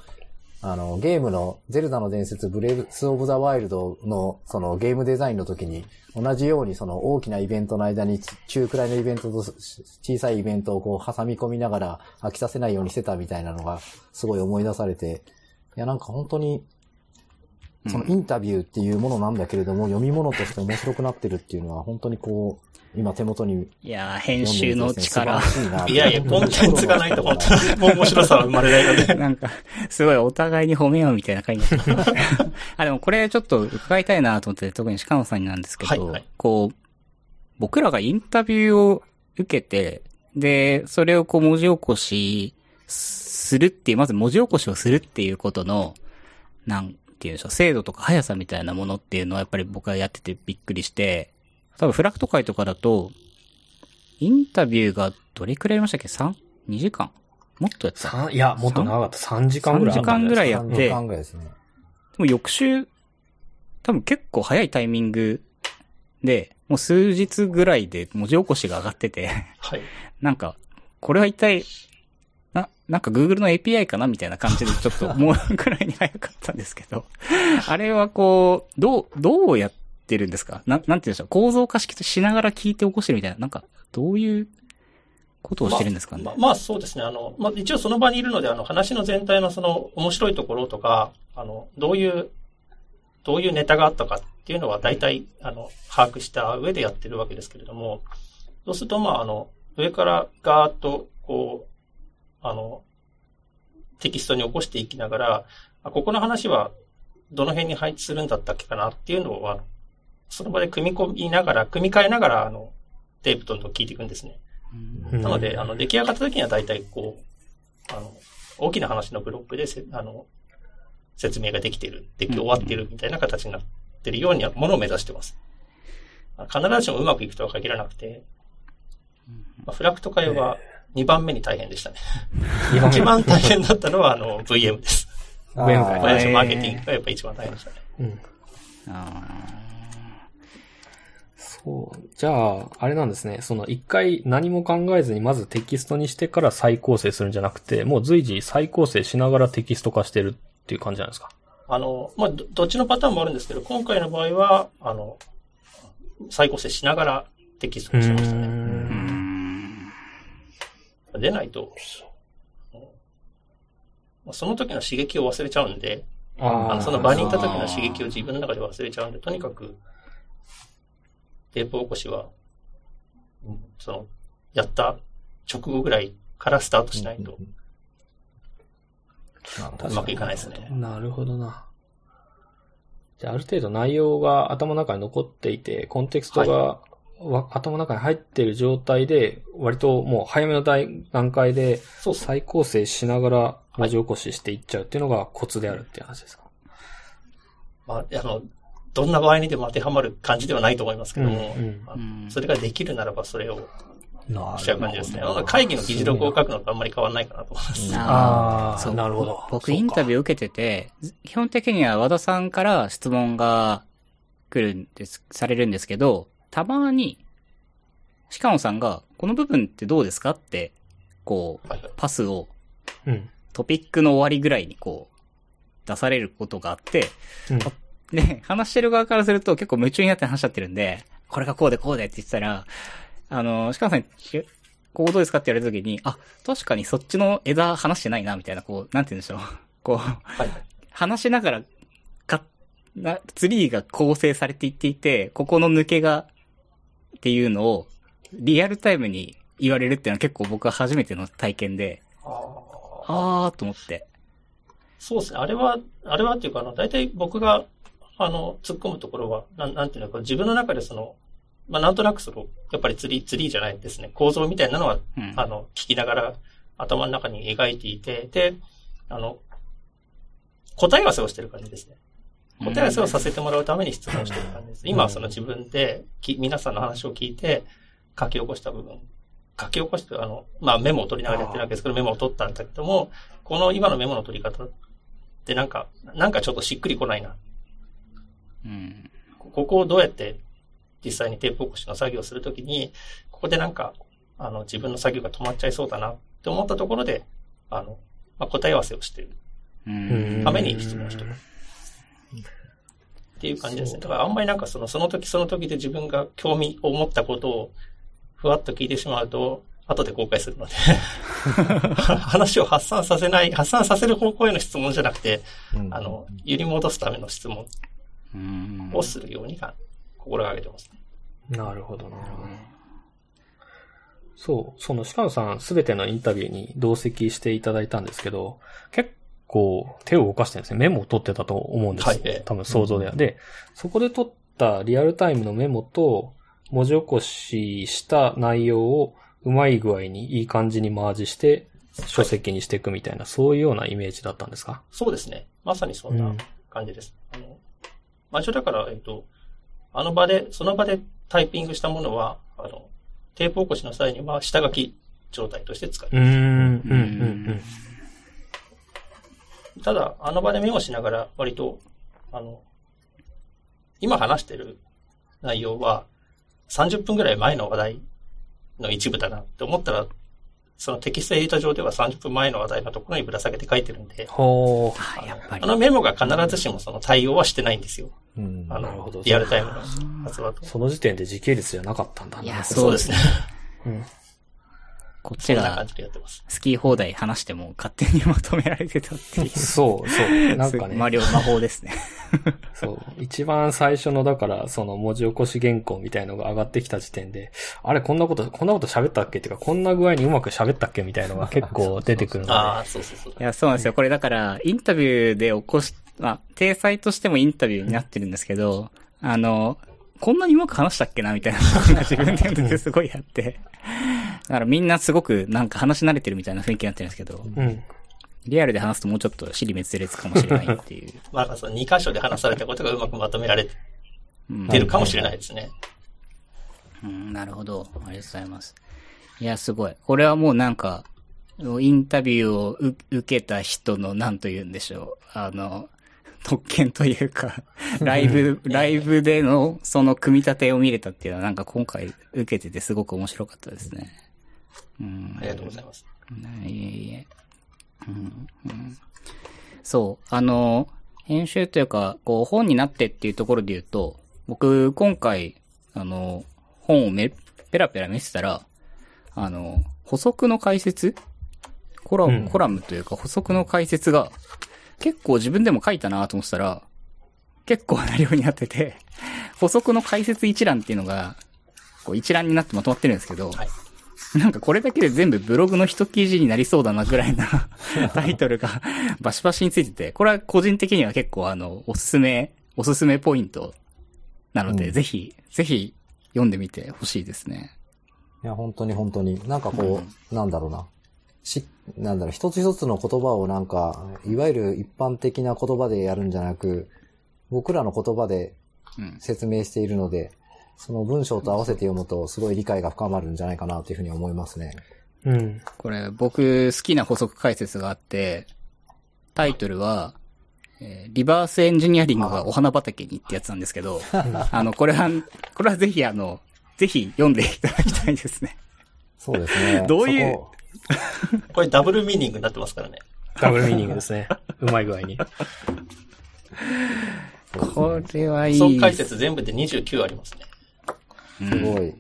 [0.62, 5.86] あの、ゲームの、ゼルダの伝説、ブレイス・オブ・ザ・ワイルドの、その、ゲームデザインの時に、
[6.16, 13.80] 同じように、その、大きなイベントの間に、中くらいのイベントと小さいイベントをこう、挟み込みながら、飽きさせないようにしてたみたいなのが、
[14.14, 15.22] すごい思い出されて、
[15.76, 16.64] いや、なんか本当に、
[17.90, 25.42] そのインタビューっていうものなんだけれども、読み物として面白くなってるっていうのは、本当にこう、今手元にいやー、編集の力。
[25.88, 29.14] いやいや、コンテンツがないと本当に 面白さは生まれないので。
[29.16, 29.50] なんか、
[29.90, 32.14] すごいお互いに褒めようみたいな感じになって
[32.78, 36.12] あ、でもこれちょっと伺いたいなと思って、特に鹿野さんになんですけど、はい。
[36.14, 36.76] はい、こう、
[37.60, 39.04] 僕らがインタビューを
[39.38, 40.02] 受けて、
[40.36, 42.54] で、それをこう文字起こし
[42.88, 45.94] するっていう、まず文字起こしをするっていうことの、
[46.66, 51.34] なんていうんでしょう、精度とか速さみたいなものっていうのはやっぱり僕はやっててびっくりして、
[51.78, 53.12] 多分フラクト会とかだと、
[54.20, 57.12] インタビューがどれくらいやりましたっけ ?3?2 時間？
[57.60, 58.32] もっとやった？
[58.32, 59.18] いや、もっと長かった。
[59.18, 59.96] 3時間ぐらい。
[59.96, 61.44] 3時間ぐらいやって、3時間ぐらいですね。
[61.44, 61.50] で
[62.18, 62.88] も翌週、
[63.84, 65.42] 多分結構早いタイミング
[66.24, 69.82] で、もう数日ぐらいで文字起こしが上がっててはい。
[70.22, 70.58] なんか、
[71.00, 71.64] これは一体、
[72.54, 77.06] な、なんか Google の API かなみたいな感じでちょっともうくらいに早かったんですけど
[77.68, 80.62] あれはこう、どう、どうやってってるんですか？
[80.66, 81.28] な、なんて言うんでしょう？
[81.28, 84.48] 構造化式としながら聞いて起こしてるみたいな、なんか、どういう
[85.42, 86.16] ことをしてるんですか？
[86.16, 86.24] ね。
[86.24, 87.04] まあ、まあ、そうですね。
[87.04, 92.30] あの、まあ、一応その場にいるので、あの、話の全体のその面白いところとか、あの、どういう、
[93.26, 98.02] どういうネタがあったかっていうのは大体、あの、把握した上でやってるわけですけれども、
[98.64, 101.68] そうすると、まあ、あの、上からガーッと、こう、
[102.50, 102.84] あの、
[104.00, 105.46] テキストに起こしていきながら、
[105.84, 106.72] ここの話は
[107.32, 109.64] どの辺に配置するんだったっけかなっていうのは、
[110.30, 112.72] その場で組み込みながら、組み替えながら、あの、
[113.24, 114.40] テープどんどん聞いていくんですね。
[115.12, 118.14] なので、あの、出来上がった時には大体こう、あの、
[118.58, 120.26] 大きな話のブロックでせ、あの、
[121.16, 123.62] 説明ができている、でき終わっているみたいな形になっ
[124.04, 125.38] てるようにものを目指してます。
[126.54, 128.24] 必ずしもうまくいくとは限らなくて、
[129.66, 130.58] まあ、フラクト会は
[130.96, 131.98] 2番目に大変でしたね。
[132.90, 135.08] 一番大変だったのは、あの、VM です。
[135.56, 137.76] VM マーケティングがやっぱ一番大変でしたね。
[138.00, 138.20] うん。
[138.90, 139.24] あ
[141.36, 142.00] そう。
[142.16, 143.40] じゃあ、あれなんですね。
[143.42, 151.30] その一回何も考えずにまずテキストにしてから再構成するんじゃなくて、もう随時再構成しながらテキスト化してるっていう感じなんですか？
[151.70, 155.18] あの、まあ、どっちのパターンもあるんですけど、今回の場合は、あの、
[156.30, 157.26] 再構成しながら
[157.60, 158.48] テキストにしましたね。
[161.20, 161.74] でないと、
[164.32, 166.06] その時の刺激を忘れちゃうんで、
[166.40, 169.76] あのその場にいた時の刺激を自分の中で忘れちゃうんで、とにかく
[171.52, 172.28] テープ起こしは、
[173.44, 174.06] うん、その、
[174.54, 174.98] やった
[175.52, 177.40] 直後ぐらいからスタートしないと、
[179.90, 180.68] うまくいかないですね。
[180.72, 181.66] なるほどな。
[183.18, 186.87] じゃあ、ある程度内容が頭の中に残っていて、コンテクストが、はい、
[187.52, 191.82] 頭の中に入っている状態で、割ともう早めの段階で、
[192.14, 196.44] 再構成しながら文字起こししていっちゃうっていうのがコツであるっていう話ですか、
[197.88, 198.42] まあ、あの、
[198.94, 201.88] どんな場合にでも当てはまる感じではないと思いますけども、うん
[202.24, 203.68] うん、それができるならばそれを
[204.58, 205.22] しちゃう感じですね。
[205.46, 207.96] 会議の議事録を書くのとあんまり変わらないかなと思います。
[207.96, 209.44] ああ、そう、なるほど。
[209.52, 210.92] 僕インタビュー受けてて、
[211.24, 213.84] 基本的には和田さんから質問が
[214.50, 217.18] 来るんです、されるんですけど、たまに、
[218.42, 220.72] 鹿野さんが、この部分ってどうですかって、
[221.24, 222.48] こう、パスを、
[223.54, 227.10] トピックの終わりぐらいにこう、出されることがあって、
[227.50, 227.60] うん、
[228.12, 232.66] で、話してる側からすると結構夢中になって話しちゃってるんで、これがこうでこうでって言ってたら、
[233.30, 234.04] あの、鹿さん、
[234.94, 239.40] こうどうですかって言われた時に、あ、確かにそっちの枝話してないな、みたいな、こう、なんて言うんでしょう。
[239.84, 240.50] こう、はい、
[240.92, 241.62] 話しながら、
[242.26, 242.44] か、
[242.96, 246.26] な、ツリーが構成されていっていて、ここの抜けが、
[247.18, 247.88] っていうのを、
[248.34, 254.06] リアルタイムに言われるっていうのは結構僕は初めての体験で、あーと思って。
[255.00, 255.40] そうですね。
[255.40, 257.66] あれは、あれはっていうか、あの、大体僕が
[258.18, 261.16] あの、突っ込むところは、なん、なんていうのか、自分の中でその、
[261.70, 264.10] まあ、なんとなくその、やっぱりツリー、ツリーじゃないですね。
[264.14, 266.34] 構造みたいなのは、うん、あの、聞きながら
[266.78, 268.56] 頭の中に描いていて、で、
[269.10, 269.38] あの、
[270.76, 271.96] 答え合わせをしてる感じですね。
[272.64, 274.82] 答え合わせをさせてもらうために質問してる感じです。
[274.88, 277.64] 今、その自分でき、皆さんの話を聞いて、
[278.20, 279.00] 書き起こした部分、
[279.60, 283.12] 書き起こして、あの、まあ、メモを取りながらやってるわけですけど、メモを取ったんだけども、
[283.44, 284.70] この今のメモの取り方っ
[285.46, 287.36] てなんか、なんかちょっとしっくりこないな
[288.66, 290.40] うん、ここをどうやって
[291.06, 292.92] 実際にテープ起こしの作業をするときに、
[293.32, 293.94] ここでなんか、
[294.38, 297.24] あの、自分の作業が止まっちゃいそうだなって思ったところで、
[297.70, 297.98] あの、
[298.40, 299.30] まあ、答え合わせをしてる
[299.88, 300.42] うん。
[300.44, 301.34] ために質問してる。
[302.36, 304.00] っていう感じですね。
[304.00, 307.72] だからあんまりなんかその、その時その時で自分が興味を持ったことを
[308.36, 310.74] ふわっと聞いてしまうと、後で後悔するので
[311.96, 315.42] 話を発散させない、発散させる方向への質問じゃなくて、
[315.74, 317.66] うんあの、揺り戻すための質問
[318.36, 319.74] うんをするようにが
[320.18, 320.90] 心がけてます、
[321.50, 321.58] ね。
[321.58, 322.50] なるほど、なるほど。
[324.36, 328.60] そう、その鹿野さんすべてのインタビューに同席していただいたんですけど、
[328.92, 329.12] 結
[329.48, 330.78] 構手を動かしてるんですね。
[330.80, 332.08] メモを取ってたと思うんです。
[332.08, 333.14] はいええ多分想像では。
[333.14, 333.38] で、
[333.74, 336.34] そこで取ったリアルタイムのメモと
[336.72, 341.68] 文字起こしした内容をうまい具合にいい感じにマージして
[342.08, 344.82] 書籍にしていくみたいな、そういうようなイメージだったんですか？
[344.92, 345.48] そうですね。
[345.64, 346.36] まさにそんな
[346.70, 347.16] 感じです。
[347.34, 347.58] あの、
[348.32, 349.24] まあ、一応だから、えっと、
[349.94, 352.88] あの場で、その場でタイピングしたものは、あの、
[353.36, 354.96] テープ起こしの際には下書き
[355.32, 356.10] 状態として使う。
[356.12, 357.62] うーん、うん、うん、
[359.84, 361.80] ただ、あの場でメモしながら、割と、
[362.32, 362.62] あの、
[364.00, 364.80] 今話してる
[365.42, 366.06] 内容は、
[366.70, 368.02] 30分ぐらい前の話題
[368.80, 370.06] の一部だなって思ったら、
[370.78, 375.00] そのテキストエディター上では30分前の話題のところにぶら下げて書いてるんで、ほう。
[375.20, 375.68] あやっぱりあ。
[375.68, 378.10] のメモが必ずしもその対応はしてないんですよ。
[378.38, 379.82] うんあなるほどの、リアルタイムの
[380.24, 380.66] 発話と。
[380.66, 382.44] その時点で時系列じゃなかったんだな。
[382.44, 383.18] いやそうですね。
[383.88, 384.06] うん。
[385.28, 385.86] こっちが。
[385.86, 389.50] 好き放題話しても勝手にまとめられてたっていう。
[389.60, 390.56] そう、そう。
[390.56, 390.96] なんかね。
[390.96, 391.92] 魔量魔法ですね。
[392.74, 393.00] そう。
[393.22, 397.52] 一番最初の、だから、その文字起こし原稿みたいのが上がってきた時点で、
[397.84, 399.40] あれ、こんなこと、こんなこと喋ったっけ？
[399.40, 402.54] っていうか、こんな具合にうまく喋ったっけみたいのが 結構出てくるので。
[402.54, 403.34] ああ、そうそうそう。
[403.38, 403.92] いや、そうなんですよ。
[403.92, 409.78] これだから、インタビューで起こし、まあ、体裁としてもインタビューになってるんですけど、あの、
[410.20, 411.32] こんなにうまく話したっけな？
[411.34, 413.60] みたいなのが自分で読んでてすごいあって。
[414.48, 417.84] だからみんなすごくなんか話し慣れてるみたいな雰囲気になってるんですけど、うん。
[418.46, 421.14] リアルで話すともうちょっと尻滅裂かもしれないっていう。
[421.34, 423.68] まあ、その2箇所で話されたことがうまくまとめられ
[424.50, 425.70] うんてるかもしれないですね。
[427.04, 427.88] うん、なるほど。
[427.96, 428.76] ありがとうございます。
[429.40, 429.96] いや、すごい。
[430.06, 431.04] これはもうなんか、
[431.60, 435.38] インタビューをう受けた人の、なんと言うんでしょう。
[435.38, 435.90] あの、
[436.44, 437.64] 特権というか、
[438.00, 444.27] ライブ、ライブでのその組み立てを見れたっていうのはなんか今回受けててすごく面白かったですね。
[445.00, 445.36] うん。
[445.40, 446.06] ありがとうございます。
[446.66, 447.28] いえいえ。
[448.08, 448.48] うん。
[448.66, 448.98] うん。
[449.84, 450.90] そう、あの、
[451.24, 455.56] 編集というか、こう、本になってっていうところで言うと、僕、今回、
[455.94, 456.44] あの、
[456.82, 457.34] 本をめ、
[457.72, 458.66] ペラペラ見せたら、
[459.36, 461.16] あの、補足の解説？
[462.04, 462.48] コラム、うん。
[462.48, 464.32] コラムというか補足の解説が、
[465.00, 466.82] 結構自分でも書いたなと思ってたら、
[467.66, 468.96] 結構な量になってて、
[469.60, 471.36] 補足の解説一覧っていうのが、
[472.06, 473.68] こう一覧になってまとまってるんですけど、はい。
[474.36, 477.70] なんかこれだけで全部ブログの一記事になりそうだなぐらいな
[478.14, 478.82] タイトルが
[479.22, 483.74] バシバシについてて、これは個人的には結構あの、おすすめ、おすすめポイント
[484.54, 485.94] なので、うんぜひ、ぜひ
[486.30, 487.72] 読んでみてほしいですね。
[488.44, 489.42] いや、本当に本当に。
[489.48, 490.86] なんかこう、なんだろうな。
[491.44, 491.66] し、
[491.98, 496.90] なんだろう、一つ一つの言葉をなんか、いわゆる一般的な言葉でやるんじゃなく、
[497.50, 498.54] 僕らの言葉で
[498.98, 499.18] うん。
[499.20, 500.32] 説明しているので、
[500.78, 504.76] その文章と合わせて読むとすごい理解が深まるんじゃないかなというふうに思いますね。
[505.26, 505.62] うん。
[505.78, 508.48] これ僕好きな補足解説があって、
[509.34, 510.14] タイトルは、
[510.80, 514.00] えーリバースエンジニアリングがお花畑にってやつなんですけど、
[514.52, 515.10] あの、これは、
[515.56, 516.40] これはぜひあの、
[516.78, 518.56] ぜひ読んでいただきたいですね。
[519.18, 519.84] そうですね。
[519.88, 520.38] どういう？
[521.54, 523.00] これダブルミーニングになってますからね。
[523.42, 524.28] ダブルミーニングですね。
[524.60, 525.18] うまい具合に。
[527.58, 528.58] これはいい。
[528.60, 530.42] 総解説全部で29ありますね。
[531.38, 531.94] すごい。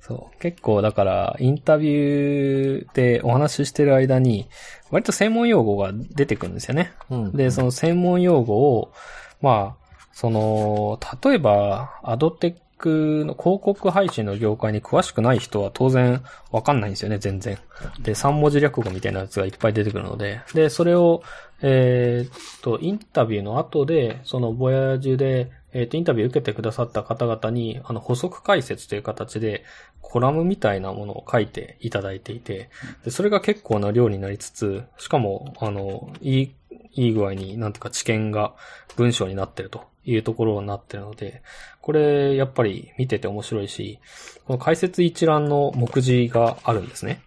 [0.00, 0.38] そう。
[0.38, 4.48] 結構だから、インタビューでお話ししてる間に、
[4.90, 6.92] 割と専門用語が出てくるんですよね。
[7.08, 7.32] うん。
[7.32, 8.92] で、その専門用語を、
[9.40, 17.58] まあ、その、例えば、アドテックの広告配信の業界に詳しくない人は当然わかんないんですよね、全然。
[18.00, 21.22] で、3文字略語みたいなやつがいっぱい出てくるので、で、それを、
[21.62, 29.64] えーっと、インタビューの後で、そのボヤージュで、えーと、インタビュー受けてくださった方々に、あの、補足解説という形で、
[30.00, 32.70] コラムみたいなものを書いていただいていて、
[33.04, 36.54] でそれが結構な量になりつつ、しかも、あの、いい、
[36.92, 38.54] いい具合に、なんていうか知見が
[38.96, 41.42] 文章になってるというところになってるので、
[41.80, 43.98] これ、やっぱり見てて面白いし、
[44.46, 47.20] この解説一覧の目次があるんですね。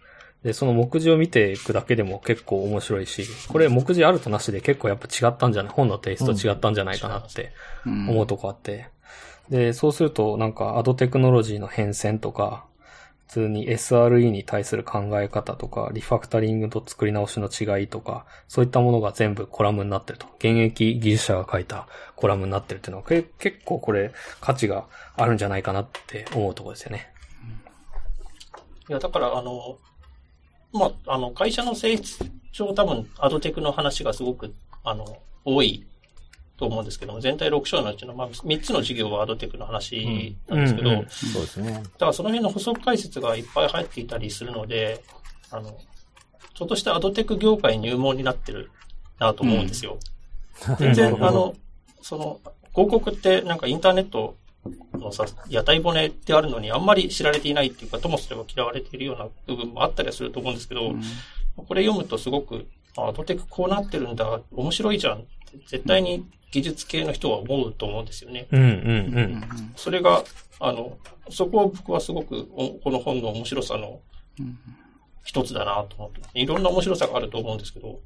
[0.43, 7.51] で、その目次を見ていくだけでも結構面白いし、これ目次あるとなしで結構やっぱ違ったんじゃない、本のテイスト違ったんじゃないかなって
[7.85, 8.89] 思うとこあって。
[9.49, 12.65] で、そうするとなんかアドテクノロジーの変遷とか、
[13.27, 20.27] 普通に SRE に対する考え方とか、リファクタリングと作り直しの違いとか、そういったものが全部コラムになってると。
[20.37, 24.85] 現役技術者が書いたコラムになってるっていうのは、け結構これ価値が
[25.17, 27.11] あるんじゃないかなって思うところですよね。
[28.87, 29.77] いや、だから、あの、
[30.73, 32.19] まあ、あの、会社の性質
[32.51, 34.53] 上多分、アドテクの話がすごく、
[34.83, 35.85] あの、多い
[36.57, 41.71] と思うんですけども、全体6章のうちの、まあ、3つの事業はアドテクの話なんですけど、うんうんうんそうですね。
[41.71, 45.03] だからその辺の補足解説がいっぱい入っていたりするので、
[45.51, 45.77] あの、
[46.53, 48.71] ちょっとしたアドテク業界入門になってる
[49.19, 49.99] なと思うんですよ。
[50.79, 51.55] 全然、あの、
[52.01, 52.39] その、
[52.71, 54.35] 広告ってなんかインターネット
[54.93, 60.93] のさ、屋台骨ってあるのにあんまり知られていないっていうか、ともすれば嫌われているような部分もあったりはすると思うんですけど、
[61.55, 65.23] これ読むとすごく、あアドテクこうなってるんだ、面白いじゃん
[65.67, 68.47] 絶対に技術系の人は思うと思うんですよね。
[68.51, 69.73] うんうんうん。
[69.75, 70.23] それが、
[70.59, 70.97] あの、
[71.29, 73.99] そこを僕はすごく、おこの本の面白さの
[75.23, 77.99] 一つだなと思っていろんな面白さがあると思うんですけど、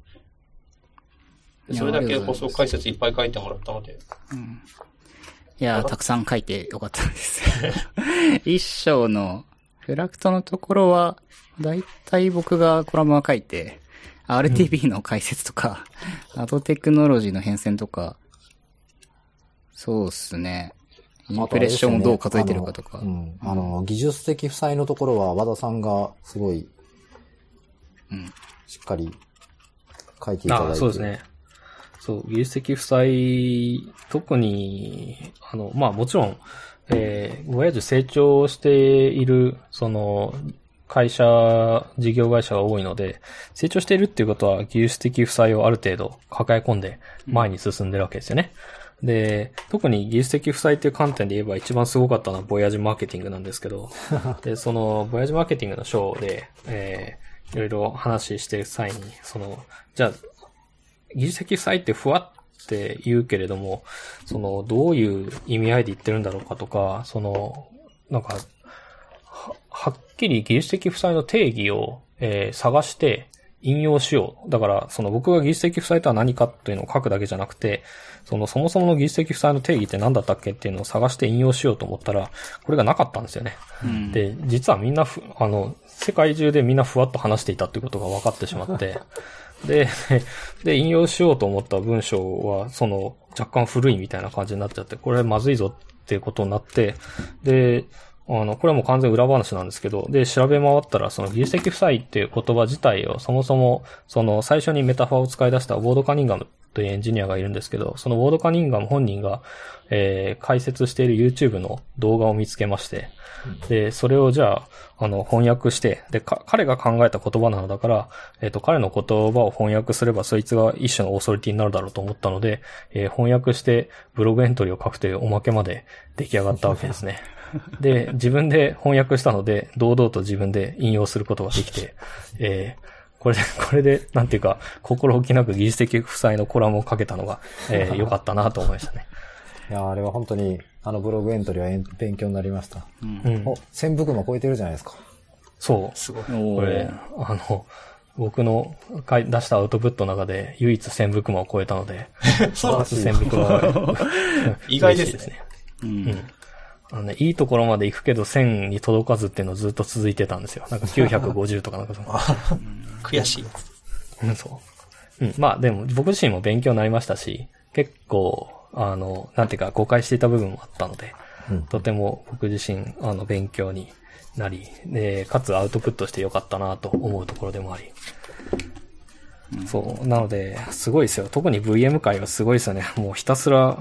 [1.72, 2.40] それだけありがとうございます。
[2.42, 3.98] 補足解説いっぱい書いてもらったので、
[5.62, 7.40] いやー、たくさん書いてよかったです。
[8.44, 9.44] 一章の
[9.78, 11.22] フラクトのところは、
[11.60, 13.80] だいたい僕がコラムは書いて、
[14.26, 15.84] RTB の解説とか、
[16.34, 18.16] アドテクノロジーの変遷とか、
[19.72, 20.74] そうっすね。
[21.28, 22.98] インプレッションをどう数えてるかとか。
[22.98, 26.68] あねあの、うん、あの、技術的負債のところは和田さんがすごい、
[28.10, 28.26] うん。
[28.66, 29.16] しっかり
[30.24, 30.72] 書いていただいて。
[30.72, 31.31] あそうですね。
[32.04, 36.36] そう、技術的負債、特に、あの、まあもちろん、
[36.88, 38.70] えー、ボヤージュ成長して
[39.06, 40.34] いる、その、
[40.88, 43.20] 会社、事業会社が多いので、
[43.54, 48.52] 成長しているっていうことは技術的負債をある程度抱え込んで前に進んでるわけですよね。
[49.00, 53.90] で、特に技術的負債っていう観点で言えば一番すごかったのはボヤージュマーケティングなんですけど、
[54.42, 60.12] で、そのボヤージュマーケティングの章で、えー、いろいろ話してる際に、その、じゃあ、
[61.14, 62.32] 技術的負債ってふわ
[62.62, 63.84] って言うけれども、
[64.26, 67.68] その、どういう意味合いで言ってるんだろうかとか、その、
[68.10, 68.36] なんか、
[69.24, 73.28] は、はっきり技術的負債の定義を、えー探して
[73.62, 74.50] 引用しよう。
[74.50, 77.82] だから、その僕が技術的負債とは何かというのを書くだけじゃなくて、
[78.24, 82.30] そのそもそもの技術的負債の定義って何だったっけっていうのを探して引用しようと思ったら、
[82.64, 83.56] これがなかったんですよね。
[83.84, 88.98] うん、で、実はみんなふ、あの、世界中でみんなふわっと話していたっていうことが分かってしまって、
[89.66, 89.88] で、
[90.64, 96.94] で、引用しようと思った文章は、その、若干古いみたいな感じになっちゃって、これまずいぞっていうことになって、
[97.42, 97.84] で、
[98.28, 109.42] あの、これはもう完全裏話なんですけど、で、調べ回ったら、その技術的負債っていう言葉自体を、そもそも、その、最初にメタファーを使い出したウォード・カニンガムというエンジニアがいるんですけど、そのウォード・カニンガム本人が、
[109.90, 113.08] えー、解説している YouTube の動画を見つけまして、
[113.68, 114.62] で、それをじゃ
[114.98, 118.08] あ、あの、翻訳して、で、か、彼が考えた言葉なのだから、
[118.40, 122.62] えっ、と、彼の言葉を翻訳すれば、そいつが一種のオーソリティになるだろうと思ったので、
[122.92, 125.84] えー翻訳して、ブログエントリーを書くというおまけまで
[126.16, 127.20] 出来上がったわけですね。
[127.80, 131.94] で、自分で翻訳したので、堂々と自分で引用することができて、
[132.38, 132.92] えー
[133.22, 137.38] これで、これで、なんていうか、心置きなく技術的負債のコラムをかけたのが、
[137.70, 139.06] えー良かったなと思いましたね。
[139.70, 142.84] いや、あれは本当に、あのブログエントリーは勉強になりました。
[143.00, 144.94] うんうんお、1000ブクマ超えてるじゃないですか。
[145.60, 145.96] そう。
[145.96, 146.24] すごい。
[146.24, 147.64] これ、あの、
[148.16, 148.74] 僕の
[149.08, 152.08] 書い出したアウトプットの中で唯一1000ブクマを超えたので、
[152.54, 153.96] そうです1000ブクマは
[154.68, 155.40] 意外ですね
[155.82, 156.18] うん。
[156.92, 160.66] あのね、いいところまで行くけど1000に届かずっていうのずっと続いてたんですよ。
[160.70, 162.08] なんか950とか なんかその。
[163.02, 163.44] 悔しい。
[164.22, 164.60] うん、そ
[165.18, 165.24] う。
[165.24, 171.14] うん、まあでも僕自身も勉強になりましたし、結構、あの、なんていうか誤解していた部分もあったので、
[171.50, 173.90] うんとても僕自身、あの、勉強に
[174.36, 177.84] なり、で、かつアウトプットしてよかったなと思うところでもあり。
[179.66, 180.06] そう。
[180.06, 181.28] なので、すごいですよ。
[181.30, 182.84] 特に VM 界はすごいですよね。
[182.96, 183.78] もうひたすら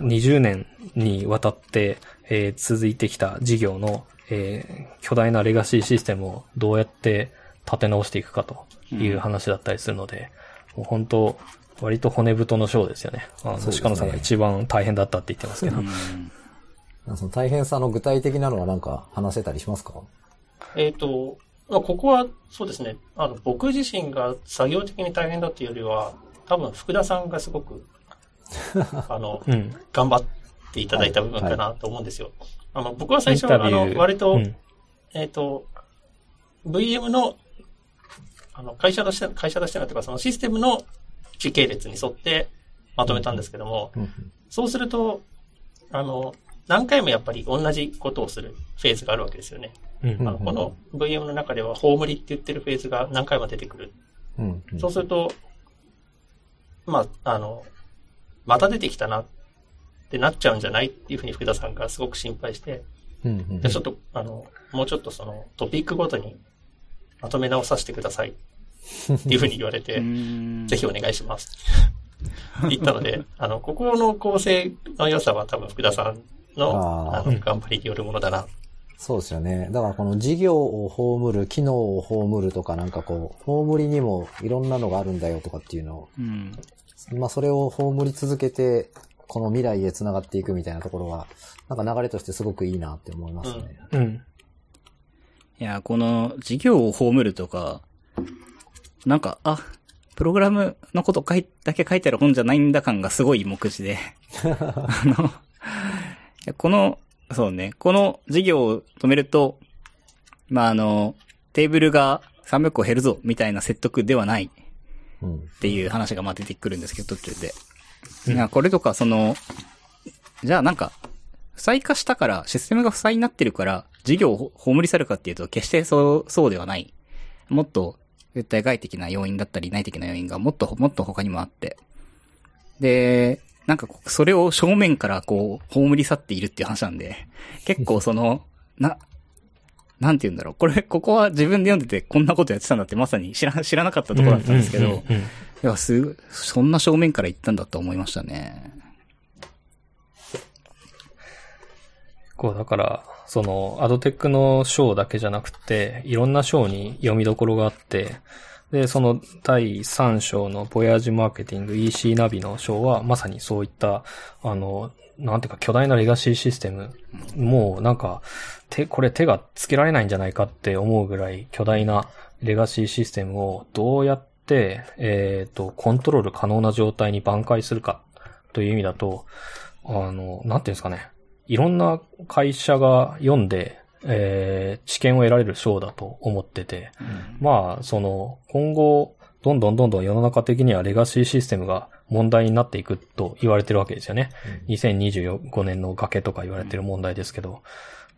[0.00, 1.98] 20年にわたって、
[2.34, 7.30] えー続いてきた事業の、えー巨大なレガシーシステムをどうやって
[7.66, 10.30] 立て直していくかという話だったりするので、
[10.76, 11.38] もう本当、
[11.80, 13.28] 割と骨太の章ですよね。
[13.44, 17.16] あの、ね鹿野さんが一番大変だったって言ってますけど。
[17.16, 19.94] その大変さの具体的なのはなんか話せたりしますか？
[20.76, 21.36] えっ、と、
[21.68, 22.96] まあ、ここは、そうですね。
[23.16, 26.12] あの、僕自身が作業的に大変だっていうよりは、
[26.46, 27.84] 多分福田さんがすごく、
[29.08, 29.74] あの、うん。
[29.92, 30.24] 頑張っ
[30.72, 32.32] ていただいた部分かなと思うんですよ。
[32.74, 34.56] あの、僕は最初、あの、ー割と、うん
[35.14, 35.66] えっ、と、
[36.66, 37.36] VM の、
[38.54, 40.82] あの、会社として、会社としてのというか、そのシステムの
[41.38, 42.48] 時系列に沿って
[42.96, 44.10] まとめたんですけども、うん
[44.48, 45.22] そうすると、
[45.90, 46.34] あの、
[46.68, 49.72] 何回もやっぱり同じことをするフェーズがあるわけですよね。
[50.02, 50.28] うん。
[50.28, 53.92] あのこの VM の中では、葬りって言ってるフェーズが何回も出てくる。
[54.38, 54.62] うん。
[54.70, 55.32] うんそうすると、
[56.84, 57.64] まあ、あの、
[58.44, 59.24] また出てきたなっ
[60.12, 62.82] てなっちゃうんじゃないっていうふうに福田さんがすごく心配して、
[63.24, 66.36] うんうんでちょっと、あの、もうちょっとそのトピックごとに
[67.20, 68.32] まとめ直させてくださいっ
[69.20, 70.02] ていうふうに言われて、
[70.66, 71.50] ぜひお願いします。
[72.58, 76.20] って言ったので、 あの、ここの構成の良さは多分福田さん
[76.58, 78.46] の、あの、頑張りによるものだな。
[78.98, 79.68] そうですよね。
[79.72, 86.52] だからこの事業を葬る、機能を葬るとかなんかこう、葬りにもいろんなのがあるんだよとかっていうのを、うん。
[87.14, 88.90] まあそれを葬り続けて、
[89.32, 91.26] この未来へ繋がっていくみたいなところは、
[91.66, 93.78] なんか流れとしてすごくいいなって思いますね。
[93.92, 94.22] うん。
[95.58, 97.80] いや、この事業を葬るとか、
[99.06, 99.58] なんか、あ、
[100.16, 103.98] プログラムのこと書いだけ書いてある本じゃないんだ感がすごい目次で。
[104.44, 105.30] あの、い
[106.44, 106.98] やこの、
[107.30, 109.58] そうね、この事業を止めると、
[110.50, 111.14] まあ、あの、
[111.54, 114.50] テーブルが300個減るぞ、みたいな説得ではない
[115.22, 115.36] うん。
[115.36, 117.54] っていう話がまあ出てくるんですけど、途中で。
[118.26, 119.34] いや、これとか、その、
[120.44, 120.92] じゃあなんか、
[121.54, 126.92] 負債化したから、システムが負債になってるから、事業を葬り去るかっていうと、決してそう、そうではない。
[127.48, 127.98] もっと、
[128.34, 131.76] 絶対外的な要因だったり、内的な要因がもっと、もっと他にもあって。
[132.80, 137.28] で、なんかそれを正面からこう、葬り去っているっていう話なんで、
[137.64, 138.42] 結構その、
[138.78, 138.98] な、
[140.00, 140.54] なんて言うんだろう。
[140.54, 145.04] これ、ここは自分で読んでてこんなことやってたんだってまさに知ら、知らなかったところだったんですけど、
[145.62, 148.72] いや、す、そんな正面から行ったんだと思いましたね。
[152.36, 158.16] こう、だから、その、アドテックの章だけじゃなくて、いろんな章に読みどころがあって、
[158.72, 164.02] で、その第3章のボヤージマーケティング EC ナビの章は、まさにそういった、
[164.42, 166.90] あの、なんていうか巨大なレガシーシステム、
[167.36, 168.22] もうなんか、
[168.68, 172.08] 手、これ手がつけられないんじゃないかって思うぐらい巨大な
[172.42, 174.31] レガシーシステムをどうやって、
[174.98, 178.02] えっ、と、コントロール可能な状態に挽回するか
[178.52, 179.26] という意味だと、
[179.84, 181.08] あの、なんていうんですかね。
[181.46, 186.90] いろんな会社が読んで、えー知見を得られる章だと思ってて、
[187.40, 194.30] まあ、その、今後、どんどんどんどん世の中的にはレガシーシステムが問題になっていくと言われてるわけですよね。
[194.68, 197.62] 2025年の崖とか言われてる問題ですけど。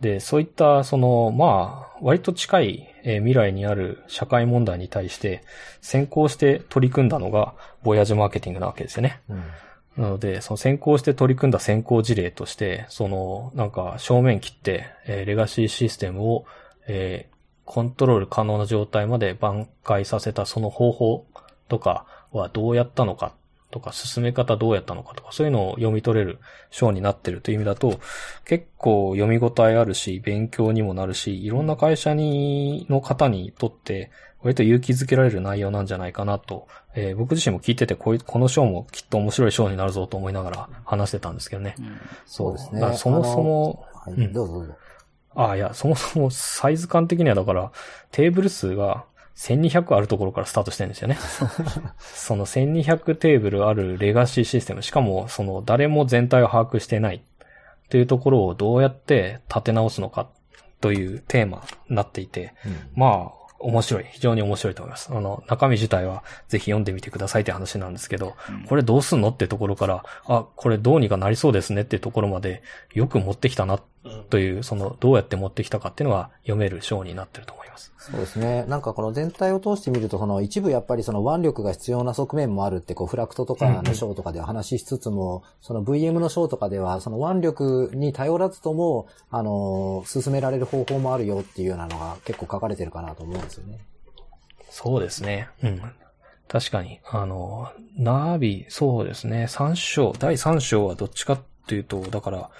[0.01, 5.42] で、そういった、その、まあ、割と近いえー未来にある社会問題に対して
[5.80, 9.20] 先行して取り組んだのが、ボヤージュマーケティングなわけですよね。
[9.28, 9.45] うん。
[9.97, 16.47] なので、その先行して取り組んだ先行事例として、その、なんか正面切って、えーレガシーシステムを、
[16.88, 17.34] えー
[17.66, 21.26] コントロール可能な状態まで挽回させたその方法
[21.70, 23.32] とかはどうやったのか
[23.75, 26.39] とか、進め方どうやったのかとか、そういうのを読み取れる
[26.70, 27.99] 章になってるという意味だと、
[28.45, 34.12] 結構読み応えあるし、勉強にもなるし、いろんな会社に、の方にとって、
[34.43, 41.75] 割と勇気づけられる内容なんじゃないかなと、えー僕自身も聞いててこういう、この章もきっと面白い章になるぞと思いながら話してたんですけどね。
[42.27, 44.75] そうですねだからそもそも、はい、うんどうぞどうぞ。
[45.35, 47.72] ああ、いや、そもそもサイズ感的にはだから、
[48.12, 49.05] テーブル数が
[49.37, 51.18] 1200あるところからスタートしてるんですよね。
[51.99, 57.22] その1200テーブルあるレガシーシステム、しかもその誰も全体を把握してない
[57.91, 60.28] というところをどうやって立て直すのか
[60.80, 62.55] というテーマになっていて、
[62.95, 64.07] まあ、面白い。
[64.11, 65.11] 非常に面白いと思います。
[65.11, 68.35] あの、中身自体はぜひ読んでみてくださいって話なんですけど、
[68.68, 72.62] これどうすんのってところから、あ、これどうにかなりそうですねってところまで
[72.93, 73.80] よく持ってきたなうん
[74.30, 77.92] という、その、どうやって持ってきたかっていうのが読める章になってると思います。
[77.98, 78.64] そうですね。
[78.68, 93.78] なんかこの全体を通してみると、その一部やっぱりその腕力が必要な側面もあるって、こうフラクトとかの章とかでは話しつつも、その VM の章とかでは、その腕力に頼らずとも、あの、進められる方法もあるよっていうようなのが結構書かれてるかなと思うんですよね。
[94.68, 95.48] そうですね。
[95.62, 95.80] うん。
[96.46, 97.00] 確かに。
[97.11, 99.46] あの、ナービ、そうですね。
[99.48, 102.50] 3章、第3章はどっちかっていうと、だから、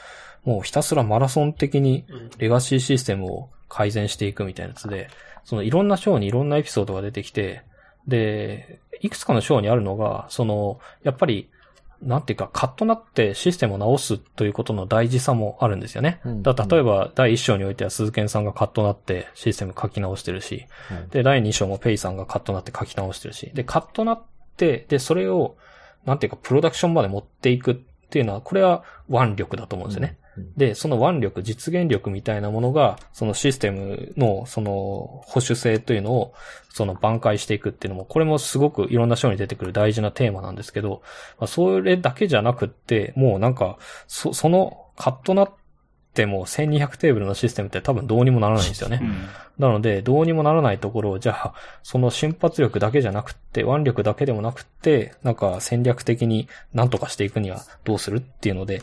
[0.45, 5.09] もうひたすらマラソン的にうんレガシーシステムを改善していくみたいなやつで、
[5.45, 7.63] そのいろんな章にいろんなエピソードが出てきて、
[8.07, 11.49] で、いくつかの章にあるのが、その、やっぱり、
[12.03, 16.21] なんていうか、カッとなってシステムを直すということの大事さもあるんですよね。
[16.25, 24.23] うんだ例えば、第1章においては鈴賢さんがカッとなってシステム書き直してるし、はいで、第2章もペイさんがカッとなって書き直してるし、で、カッとなっ
[24.57, 25.57] て、で、それを、
[26.05, 27.75] なんていうか、プロダクションまで持っていくっ
[28.11, 30.19] ていうのは、これは腕力だと思うんですよね。
[30.37, 34.71] うんで、その腕力、実現力みたいなものが、そのシステムの、その、
[35.27, 36.35] 保守性というのを、
[36.71, 41.03] その挽回していくっていうのも、これもすごくいろんな章に出てくる大事なテーマなんですけど、
[41.39, 45.51] まあ、それだけじゃなくって、もうなんか、そ、その、カッとなっ
[46.15, 49.01] っても1200テーブルのシステムって多分どうにもならないんですよね。
[49.03, 49.29] うん。
[49.59, 58.83] なので、どうにもならないところを、じゃあ、その瞬発力だけじゃなくって、腕力だけでもなくって、なんか戦略的に何とかしていくにはどうするっていうので、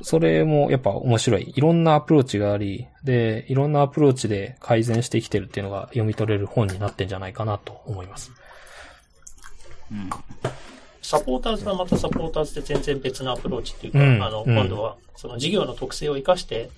[0.00, 1.52] それもやっぱ面白い。
[1.54, 8.32] いろんなアプローチがあり、で、いろんなアプローチで改善してきてるっていうのが読み取れる本になってんじゃないかなと思います。
[9.90, 10.10] うん。
[11.02, 16.70] サポーターズはまたサポーターズで全然別のアプローチっていうか、うんあの、うん今度は、その事業の特性を生かして、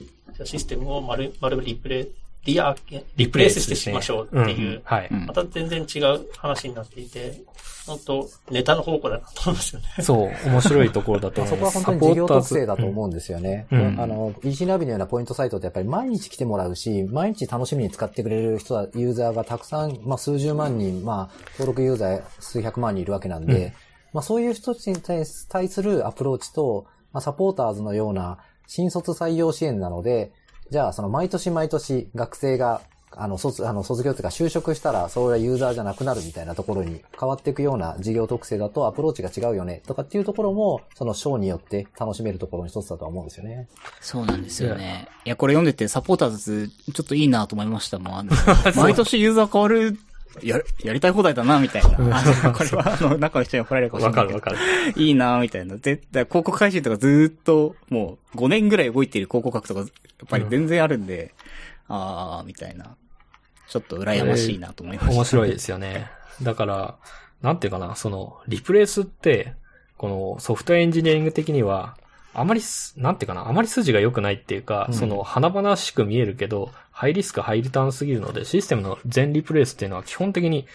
[0.44, 2.08] システムを丸、丸リプレイ、
[2.44, 2.76] リア、
[3.16, 5.08] リプレイスしてしましょうっていう、んはい。
[5.10, 7.40] うんまた全然違う話になっていて、
[7.86, 9.86] 本当ネタの宝庫だなと思いますよね。
[10.00, 11.72] そう、面白いところだと思います。
[11.80, 13.66] こは本当に事業特性だと思うんですよね。
[13.70, 23.72] うんあの、EC ナビのようなポイントサイトってやっぱり毎日来てもらうし、毎日楽しみに使ってくれる人は、ユーザーがたくさん、まあ数十万人、まあ登録ユーザー数百万人いるわけなんで、うん
[24.14, 30.32] まあそういう人たちに対す対するアプローチと、まあサポーターズのような新卒採用支援なので、
[30.70, 32.80] じゃあその毎年毎年学生が
[33.16, 43.68] あの、卒、あの、卒業というか就職したら、それはユーザーじゃなくなるみたいなところに変わっていくような事業特性だとアプローチが違うよね、とかっていうところも、その章によって楽しめるところの一つだとは思うんですよね。
[44.00, 45.08] そうなんですよね。
[45.24, 48.18] いや、これ読んでてサポーターズ、ちょっといいなと思いましたもん。
[48.18, 48.32] あの
[48.76, 49.96] 毎年ユーザー変わる、
[50.42, 52.18] や、やりたい放題だな、みたいな。
[52.18, 54.24] あこれは、あの、中の人に怒られるかもしれない。
[54.24, 54.64] わかるわか
[54.94, 55.02] る。
[55.02, 55.76] いいなみたいな。
[55.76, 59.88] 絶対、広告配信とかずーっと、もう、5年ぐらい動いている広告枠とか、やっ
[60.28, 61.34] ぱり全然あるんで、
[61.88, 62.96] あー、みたいな。
[63.68, 65.14] ちょっと羨ましいなと思いました。
[65.14, 66.10] 面白いですよね。
[66.42, 66.96] だから、
[67.42, 69.54] なんていうかな、その、リプレイスって、
[69.96, 71.96] このソフトエンジニアリング的には、
[72.34, 74.94] あまりす、なんていうかな、あまり筋が良くないっていうか、うん。
[74.94, 80.66] その、華々しく見えるけど、ハイリスク、ハイリターンすぎるので、システムの全リプレイスっていうのは基本的に、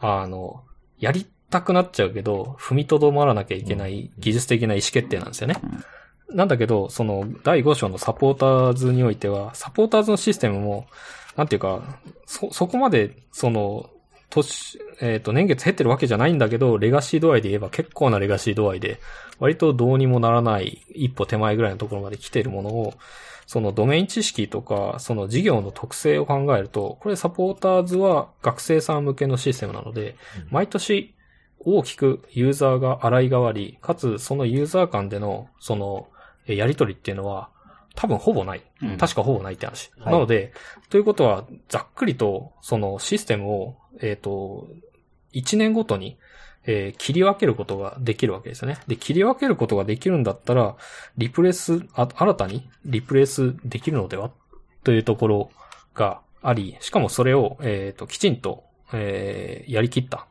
[0.00, 0.62] あの、
[0.98, 5.56] やりたくなっちゃうけど、踏みとどまらなきゃいけない技術的な意思決定なんですよね。
[6.30, 10.86] なんだけど、その、第5章のサポーターズにおいては、サポーターズのシステムも、
[11.36, 11.82] なんていうか、
[12.26, 13.90] そ、そこまで、その、
[14.32, 18.98] 年、えっ、と、年月減ってるわけじゃないんだけど、レガシー度合いで言えば結構なレガシー度合いで、
[19.38, 22.94] 割とどうにもならない一歩手前ぐらいのところまで来てるものを、
[23.46, 30.16] そのドメイン知識とか、その事業の特性を考えると、これサポーターズは学生さん向けのシステムなので、
[30.50, 31.14] 毎年
[31.58, 36.08] 大きくユーザーが洗い替わり、かつそのユーザー間での、その、
[36.46, 37.50] えやりとりっていうのは、
[37.94, 38.62] 多分ほぼない。
[38.82, 39.90] うん確かほぼないって話。
[39.98, 40.52] はいなので、
[40.90, 44.68] ということは、ざっくりと、そのシステムを、えっ、と、
[45.32, 46.18] 1年ごとに、
[46.64, 48.78] えー切り分けることができるわけですよね。
[48.86, 50.76] で、切り分けることができるんだったら、
[51.16, 54.30] リプレイス、あ新たにリプレイスできるのでは
[54.84, 55.50] というところ
[55.94, 60.26] があり、しかもそれを、えっ、と、きちんと、えーやりきった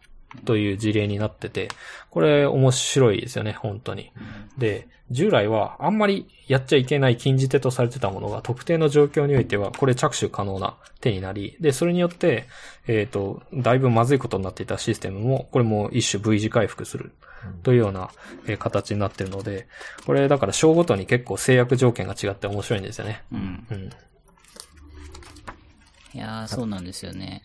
[0.45, 1.69] という事例になってて、
[2.09, 4.11] これ面白いですよね、本当に。
[4.57, 12.45] で、従来はあんまりやっちゃいけない禁じ手とされてたものが特定の状況においてはこれ着手可能な手になり、で、それによって、
[12.87, 17.11] えっ、と、だいぶまずいことになっていたシステムも、これも一種 V 字回復する
[17.63, 18.09] というような、
[18.47, 19.67] えー形になってるので、
[20.05, 23.23] これだから章ごとに結構制約条件が違って面白いんですよね。
[23.31, 23.67] うん。
[23.69, 23.89] うん。
[26.13, 27.43] いやー、そうなんですよね。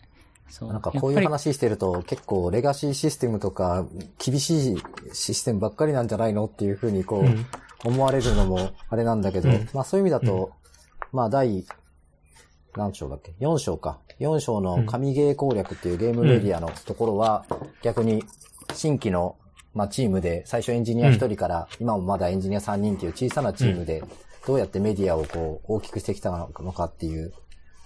[0.49, 0.69] そう。
[0.71, 3.85] なんかこういう話してると結構レガシーシステムとか
[4.23, 4.77] 厳しい
[5.13, 7.45] システムばっかりなんじゃないのっていうふうにこう、うん
[7.83, 10.51] 思われるのもあれなんだけど、うんまあそういう意味だと、
[11.11, 11.65] まあ第、
[12.75, 13.99] 何章だっけ ?4 章か。
[14.19, 17.45] 4章の神ゲー攻略っていうゲームメディアのところは、
[17.83, 18.23] 逆に
[18.73, 19.35] 新規の、
[19.73, 24.03] まあチームで最初エンジニア1人から、今もまだエンジニア3人っていう小さなチームで、
[24.45, 27.33] どうやってメディアをこう大きくしてきたのかっていう、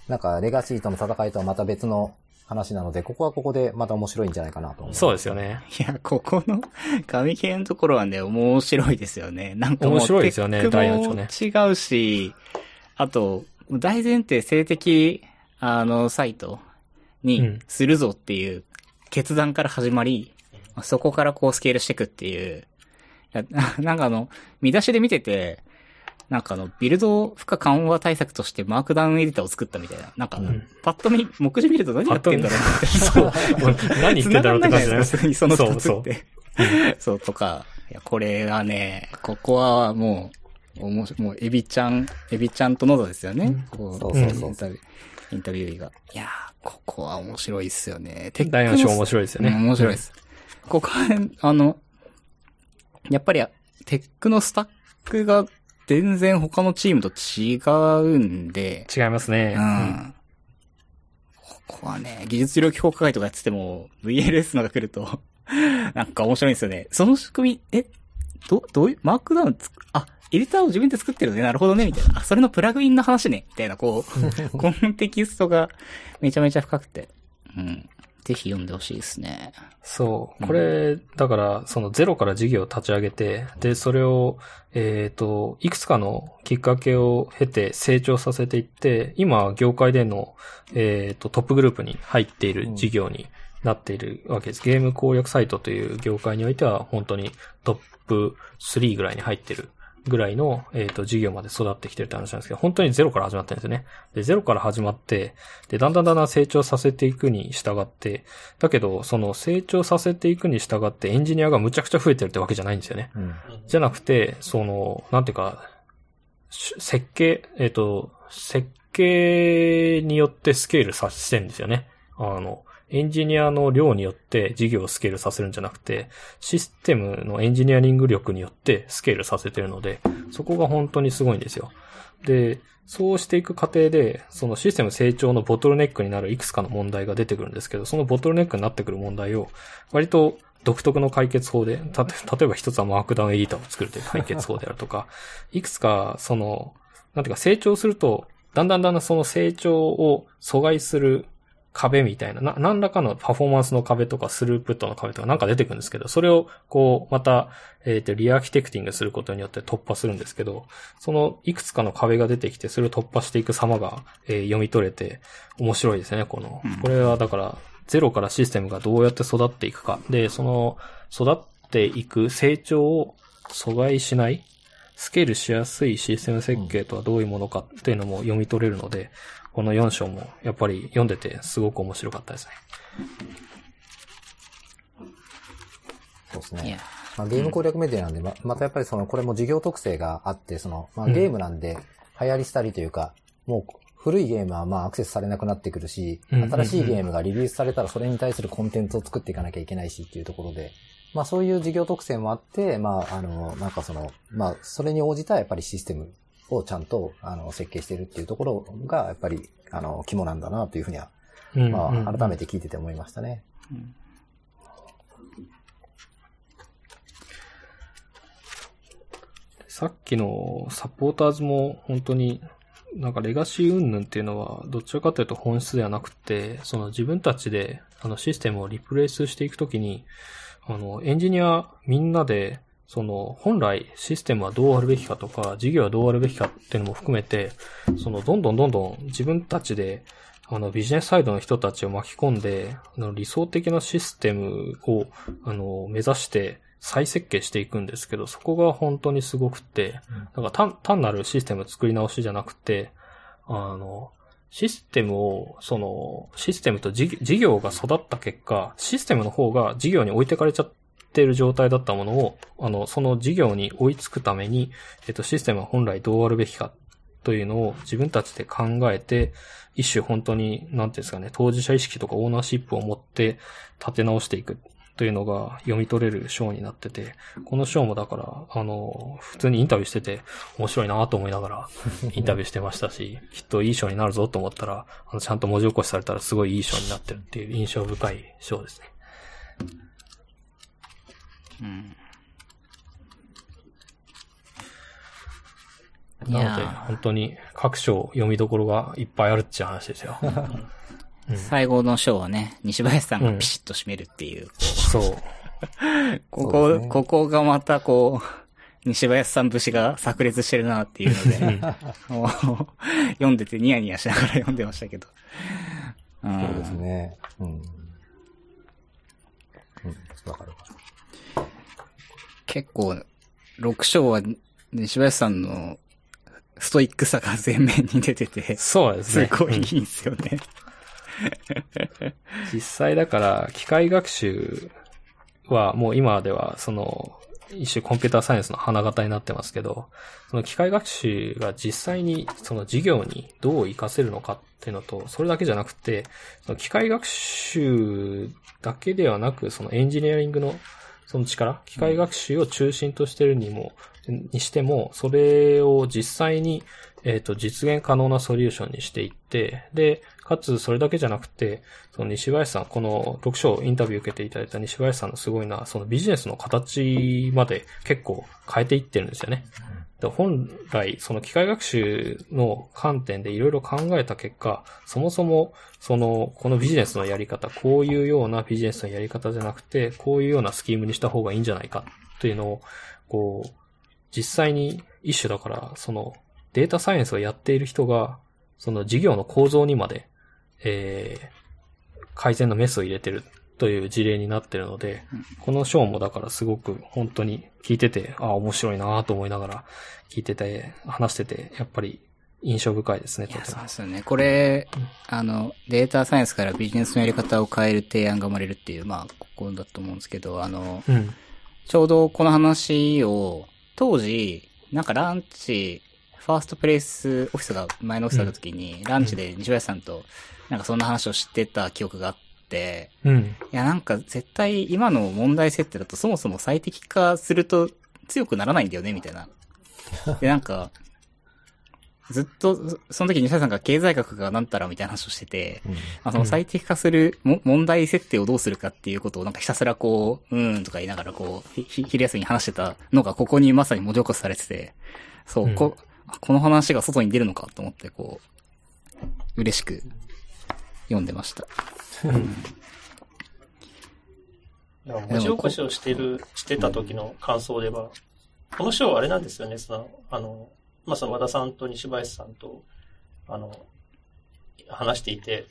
[0.08, 2.14] なんかレガシーとの戦いとはまた別の
[2.44, 4.94] 話なので、ここはここでまた面白いんじゃないかなと思う。
[4.94, 5.62] そうですよね。
[5.78, 6.60] いや、ここの
[7.06, 9.54] 神系のところはね、面白いですよね。
[9.56, 12.34] なんか面白いですよねテック第四章ねも違うし、
[12.96, 15.22] あと、大前提性的、
[15.60, 16.58] あの、サイト
[17.24, 18.64] うんにするぞっていう
[19.10, 20.32] 決断から始まり、
[20.82, 22.64] そこからこうスケールしていくっていう。
[23.78, 24.28] なんかあの、
[24.60, 25.62] 見出しで見てて、
[26.32, 30.14] なんかあの、ビルド負荷緩和対策としてマークダウンエディターを作ったみたいな。
[30.16, 32.86] なんか、んパッと見、目次見ると何やってんだろうなって。
[32.86, 33.32] そう。
[34.00, 34.70] 何言ってんだろうって感じだね。
[34.70, 36.24] 繋がんないじゃないですか普通にその二つそうって。
[36.98, 40.30] そうとか、いや、これはね、ここはも
[40.80, 43.66] う、おもしもう、エビちゃん、エビちゃんと喉ですよね。
[43.70, 45.92] こそうそうそうインタビュー、インタビューが。
[46.14, 46.26] いやー、
[46.62, 48.30] ここは面白いっすよね。
[48.32, 49.50] テック第4章面白いですよね。
[49.50, 50.12] うん面白いです。
[50.66, 51.76] ここは、あの、
[53.10, 53.44] やっぱり、
[53.84, 54.68] テックのスタッ
[55.04, 55.44] クが
[55.92, 57.60] 全然他のチームと違
[58.14, 59.56] うんで、違いますね。
[59.58, 60.14] うん。
[61.36, 65.20] ここはね、技術力評価会とかやってても、VLS のが来ると、
[65.94, 66.88] なんか面白いんですよね。
[66.90, 67.84] その仕組み、え、
[68.48, 71.42] ど、どういう、マークダウンつく、あ、エディターを自分で作ってるね。
[71.42, 71.84] なるほどね。
[71.84, 72.20] みたいな。
[72.20, 73.44] あ、それのプラグインの話ね。
[73.50, 75.68] みたいな、こう、 コンテキストが
[76.22, 77.10] めちゃめちゃ深くて。
[77.54, 77.88] うん。
[78.24, 79.52] ぜひ読んでほしいですね。
[79.82, 80.46] そう。
[80.46, 84.38] これ、だから、そのゼロから事業を立ち上げて、で、それを、
[84.74, 90.36] えっ、と、いくつかのきっかけを経て成長させていって、今、業界での、
[90.72, 93.26] えっ、と、トップグループに入っている事業に
[93.64, 94.62] なっているわけです。
[94.62, 97.32] ゲーム攻略サイトという業界においては、本当に
[97.64, 99.68] トップ3ぐらいに入ってる
[100.08, 103.86] ぐらいの、えっ、と、事業まで育ってきてるって話なんですけど、本当にゼロから始まってるんですよね。
[104.14, 105.34] で、ゼロから始まって、
[105.68, 108.24] で、だんだんだんだん成長させていくに従って、
[108.58, 113.10] だけど、その成長させていくに従ってエンジニアがむちゃくちゃ増えてるってわけじゃないんですよね。
[113.14, 113.34] うん。
[113.66, 115.70] じゃなくて、その、なんていうか、
[116.50, 121.88] し設計、えっ、と、設計によってスケールさせてるんですよね。
[122.18, 126.08] あの、エンジニアの量によって事業をスケールさせるんじゃなくて、
[126.40, 131.72] システムのエンジニアリング力によってスケールさせてるので、そこが本当にすごいんですよ。
[132.26, 139.48] で、そうしていく過程で、そのシステム成長のボトルネックになるいくつかの問題が出てくるんですけど、そのボトルネックになってくる問題を、
[139.92, 142.10] 割と独特の解決法で、た、例
[142.42, 145.06] えば一つはマークダウンエディターを作るという解決法であるとか、
[145.52, 146.74] いくつか、その、
[147.14, 151.24] なんていうか成長すると、だんだんだんだんその成長を阻害する
[151.72, 157.48] 壁みたいな、な、何らかのパフォーマンスの壁とかスループットの壁とかなんか出てくるんですけど、それをこう、また、
[157.84, 160.66] えっ、と、リアーキテクティングすることによって突破するんですけど、
[161.00, 165.20] そのいくつかの壁が出てきて、それを突破していく様が、えー読み取れて、
[165.58, 166.62] 面白いですね、この。
[166.82, 169.98] これはだから、ゼロからシステムがどうやって育っていくか。
[170.10, 170.76] で、その、
[171.10, 171.36] 育っ
[171.70, 173.16] ていく成長を
[173.48, 174.44] 阻害しない、
[174.94, 179.10] スケールしやすいシステム設計とはどういうものかっていうのも読み取れるので、
[179.52, 182.52] この4章もやっぱり読んでてすごく面白かったですね。
[186.32, 186.78] そうですね。
[187.18, 191.76] まあ、ゲーム攻略メディアなんで、ま、またやっぱりその、これも事業特性があって、その、まあ、ゲームなんで、
[192.18, 193.12] 流行りしたりというか、
[193.46, 193.72] もう、
[194.02, 200.72] 古いゲームはまあアクセスされなくなってくるし、うんうんうん新しいゲームがリリースされたらそれに対するコンテンツを作っていかなきゃいけないしっていうところで、
[201.14, 206.12] まあそういう事業特性もあって、まああの、なんかその、まあそれに応じたやっぱりシステム
[206.50, 211.08] をちゃんとあの設計してるっていうところがやっぱりあの肝なんだなというふうには、
[211.56, 213.42] うんまうんあ改めて聞いてて思いましたね。
[219.68, 222.42] さっきのサポーターズも本当に
[222.94, 230.04] なんかレガシー云々っていうのはどちらかというと本質ではなくて、その自分たちであのシステムをリプレイスしていくときに、
[230.66, 237.52] あのエンジニアみんなでその本来システムはどうあるべきかとか、事業はどうあるべきかっていうのも含めて、
[238.02, 240.04] そのどんどんどんどん自分たちで
[240.48, 245.06] あのビジネスサイドの人たちを巻き込んで、あの理想的なシステムを
[245.44, 250.00] あの目指して再設計していくんですけど、そこが本当にすごくて、
[250.36, 252.90] なんか単単なるシステム作り直しじゃなくて、
[253.46, 254.10] あの、
[254.50, 260.72] システムを、その、システムと事事業が育った結果、システムの方が事業に置いてかれちゃっ
[261.12, 264.70] てる状態だったものを、あの、その事業に追いつくために、
[265.06, 266.72] えっと、システムは本来どうあるべきか
[267.22, 269.32] というのを自分たちで考えて、
[269.74, 273.38] 一種本当に、なんていうんですかね、当事者意識とかオーナーシップを持って
[273.78, 274.58] 立て直していく
[274.96, 280.20] というのが読み取れる章になってて、この章もだから、あの、普通にインタビューしてて
[280.58, 281.68] 面白いなと思いながら
[282.14, 288.86] インタビューしてましたし、きっといい章になるぞと思ったら、あの、ちゃんと文字起こしされたらすごいいい章になってるっていう印象深い章ですね。
[291.62, 291.96] うん。
[296.26, 300.18] いなので、本当に各章読みどころがいっぱいあるっていう話ですよ。
[301.36, 304.48] 最後の章はね、西林さんがピシッと締めるっていう。
[304.58, 305.16] そう。
[306.30, 311.60] ここ、そうですねここがまたこう、西林さん節が炸裂してるなっていうので、
[312.08, 312.28] もう
[313.12, 315.06] 読んでてニヤニヤしながら読んでましたけど。
[316.24, 317.16] うんそうですね。
[317.40, 317.46] うん。
[317.48, 317.60] うん。
[320.30, 320.74] わかるわかる。
[322.52, 323.02] 結構、
[323.60, 324.20] 6章は
[324.74, 325.78] 西林さんの
[326.58, 329.26] ストイックさが前面に出てて、そうですね。
[329.26, 330.38] すごいいうんいんですよね。
[332.52, 334.70] 実際だから、機械学習
[335.48, 337.18] はもう今では、その、
[337.52, 339.86] 一種コンピューターサイエンスの花形になってますけど、
[340.28, 346.04] その機械学習が実際にその事業にどう活かせるのかっていうのと、それだけじゃなくて、
[346.44, 348.28] その機械学習
[348.60, 350.54] だけではなく、そのエンジニアリングの
[351.12, 353.72] その力、機械学習を中心としてるにも、
[354.08, 356.62] にしても、それを実際に、
[357.04, 361.62] えっ、と、実現可能なソリューションにしていって、で、かつそれだけじゃなくて、
[361.94, 369.44] その西林さん、この読書インタビュー受けていただいた西林さんのすごいのは、そのビジネスの形まで結構変えていってるんですよね。
[369.50, 381.84] で本来、その機械学習の観点でいろいろ考えた結果、そもそも、その、このビジネスのやり方、こういうようなビジネスのやり方じゃなくて、こういうようなスキームにした方がいいんじゃないか
[382.20, 382.60] というのを、
[383.08, 383.50] こう、
[384.10, 386.14] 実際に一種だから、その、
[386.52, 388.18] データサイエンスをやっている人が、
[388.58, 390.06] その事業の構造にまで、
[390.64, 393.24] えー、改善のメスを入れてる
[393.58, 395.04] という事例になってるので、
[395.40, 399.64] この章もだからすごく本当に聞いてて、ああ、面白いなと思いながら
[400.08, 402.00] 聞いてて、話してて、やっぱり
[402.42, 403.68] 印象深いですね、いや、そうで。
[403.68, 404.02] すよね。
[404.02, 404.68] これ、
[405.06, 411.14] あの、データサイエンスからビジネスのやり方を変える提案が生まれるっていう、まあ、ここだと思うんですけど、あの、うん。
[411.66, 413.46] ちょうどこの話を、
[413.76, 415.82] 当時、なんかランチ、
[416.16, 420.04] ファーストプレイスオフィスが前のオフィスだった時に、ランチで西林さんと、
[420.48, 422.20] なんかそんな話をしてた記憶があって、
[423.04, 423.36] うん。
[423.52, 427.70] いやなんか絶対今の問題設定だとそもそも最適化すると
[428.08, 429.28] 強くならないんだよね、みたいな。
[430.20, 430.70] で、なんか、
[432.10, 444.74] ずっと、そその時西林さんが経済学がなんたらみたいな話をしてて、うんまあ、その最適化するも、問題設定をどうするかっていうことをなんかひたすらこう、うーんとか言いながらこう、ひひ昼休みに話してたのがここにまさに文字起こしされてて、
[445.26, 445.76] そう、うんこ、
[446.20, 448.20] この話が外に出るのかと思ってこ
[449.00, 449.06] う、
[449.40, 449.82] 嬉しく
[450.92, 451.46] 読んでました。
[454.84, 457.90] 文字起こしをしてる、してた時の感想では、
[458.56, 460.48] この章はあれなんですよね、その、あの、
[460.84, 462.62] まあ、その和田さんと西林さんと、
[463.28, 463.54] あの、
[464.68, 465.46] 話していて、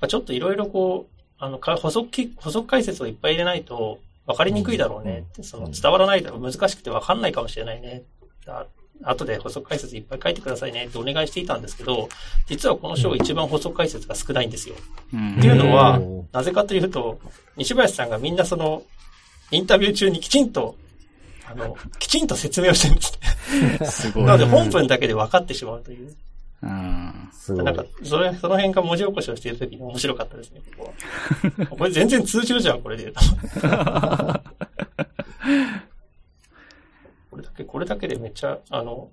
[0.00, 8.04] まあ、ちょっといろいろこう、あの、か補足き、補足解説をいっぱい入れないと分かりにくいだろうねって、その伝わらないだろう、難しくて分かんないかもしれないね。
[8.46, 8.66] あ
[9.04, 12.08] 後で補足解説いっぱい書いてくださいねってお願いしていたんですけど、
[12.46, 14.76] 実はこの章一番補足解説が少ないんですよ。
[15.12, 17.20] うんっていうのはうん、なぜかというと、
[17.56, 18.82] 西林さんがみんなその、
[19.50, 20.76] インタビュー中にきちんと、
[21.50, 23.18] あの、きちんと説明をしてるんです
[23.80, 23.86] ね。
[23.86, 24.24] すごい。
[24.24, 26.16] なので本文だけで分かってしまうという。
[26.62, 27.28] うん。
[27.32, 27.64] すごい。
[27.64, 30.94] なんか、それ、その辺が文字起こしをしているときに面白かったですね、ここ
[31.60, 31.66] は。
[31.76, 33.12] これ全然通じるじゃん、これで。
[37.52, 39.10] これだけ、これだけでめっちゃ、あの、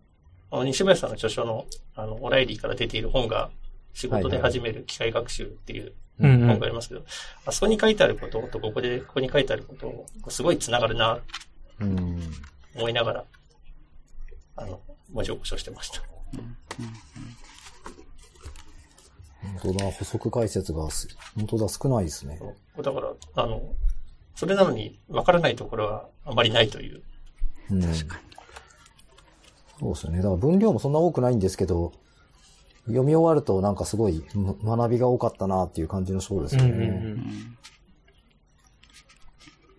[0.52, 1.66] あの西林さんの著書の、
[1.96, 3.50] あの、オライリーから出ている本が、
[3.94, 7.04] 仕事で始める機械学習っていう本がありますけど、
[7.46, 11.20] あそこに書いてあることと、ここで、ここに書いてあること、すごい繋がるな、
[11.80, 12.20] うん。
[12.76, 13.26] 思いながら、
[14.56, 14.80] あの、
[15.12, 16.02] 文字起こしをしてました。
[19.42, 22.40] 本当だ、補足解説がす、本当だ、少ないですね。
[22.78, 23.74] だから、あの、
[24.36, 27.02] それなのに分からないところはあまりないという。
[27.72, 27.82] うん。
[29.80, 30.18] そうですよね。
[30.18, 31.94] だから分量もそんな多くないんですけど、
[32.86, 36.70] 読み終わるとなんかすごいま学びが多かったなっていう感じの章ですよね。
[36.70, 37.58] うんうんうん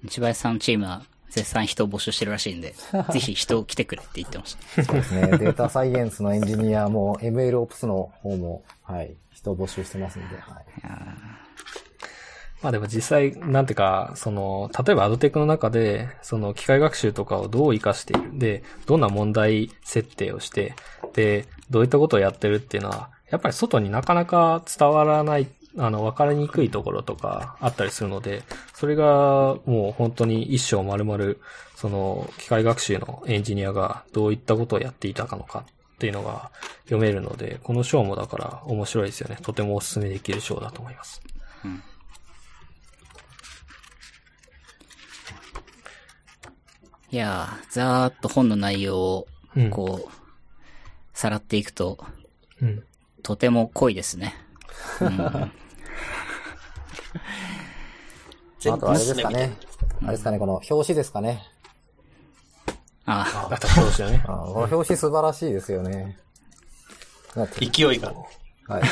[0.03, 2.75] 西林さんのチームは絶賛人を募集してるらしいんで、
[3.13, 4.83] ぜひ人を来てくれって言ってました。
[4.83, 5.27] そうですね。
[5.27, 10.65] データサイエンスのエンジニアも MLOps の方も、はい、人募集してますんで、はい。
[12.63, 18.39] まあでも実際、なんていうか、その、例えばアドテックの中で、その機械学習とかをどう活かしている。
[18.39, 20.75] で、どんな問題設定をして、
[21.15, 25.47] で、どういったことをやってるっていうのは、やっぱり外になかなか伝わらない、
[25.79, 28.43] あの、わかりにくいところとかあったりするので、
[28.75, 31.37] それがもう本当に一生丸々、
[31.77, 36.51] その、機械学習のエンジニアがどういったことをやっていたかのかっていうのが
[36.85, 39.39] 読めるので、この章もだから面白いですよね。
[39.41, 41.23] とてもお勧めできる章だと思います。
[47.13, 50.13] いやー、ざーっと本の内容をうん、こう、
[51.13, 51.99] さらっていくと、
[52.63, 52.85] うん。
[53.23, 54.35] とても濃いですね。
[55.01, 55.21] うん
[58.73, 59.57] あとあれですかね。
[60.03, 61.43] あれですかね、この表紙ですかね。
[63.07, 64.23] ああとそうですよね。
[64.25, 66.19] あこの表紙素晴らしいですよね。
[67.59, 68.13] 勢いが。
[68.69, 68.83] はい。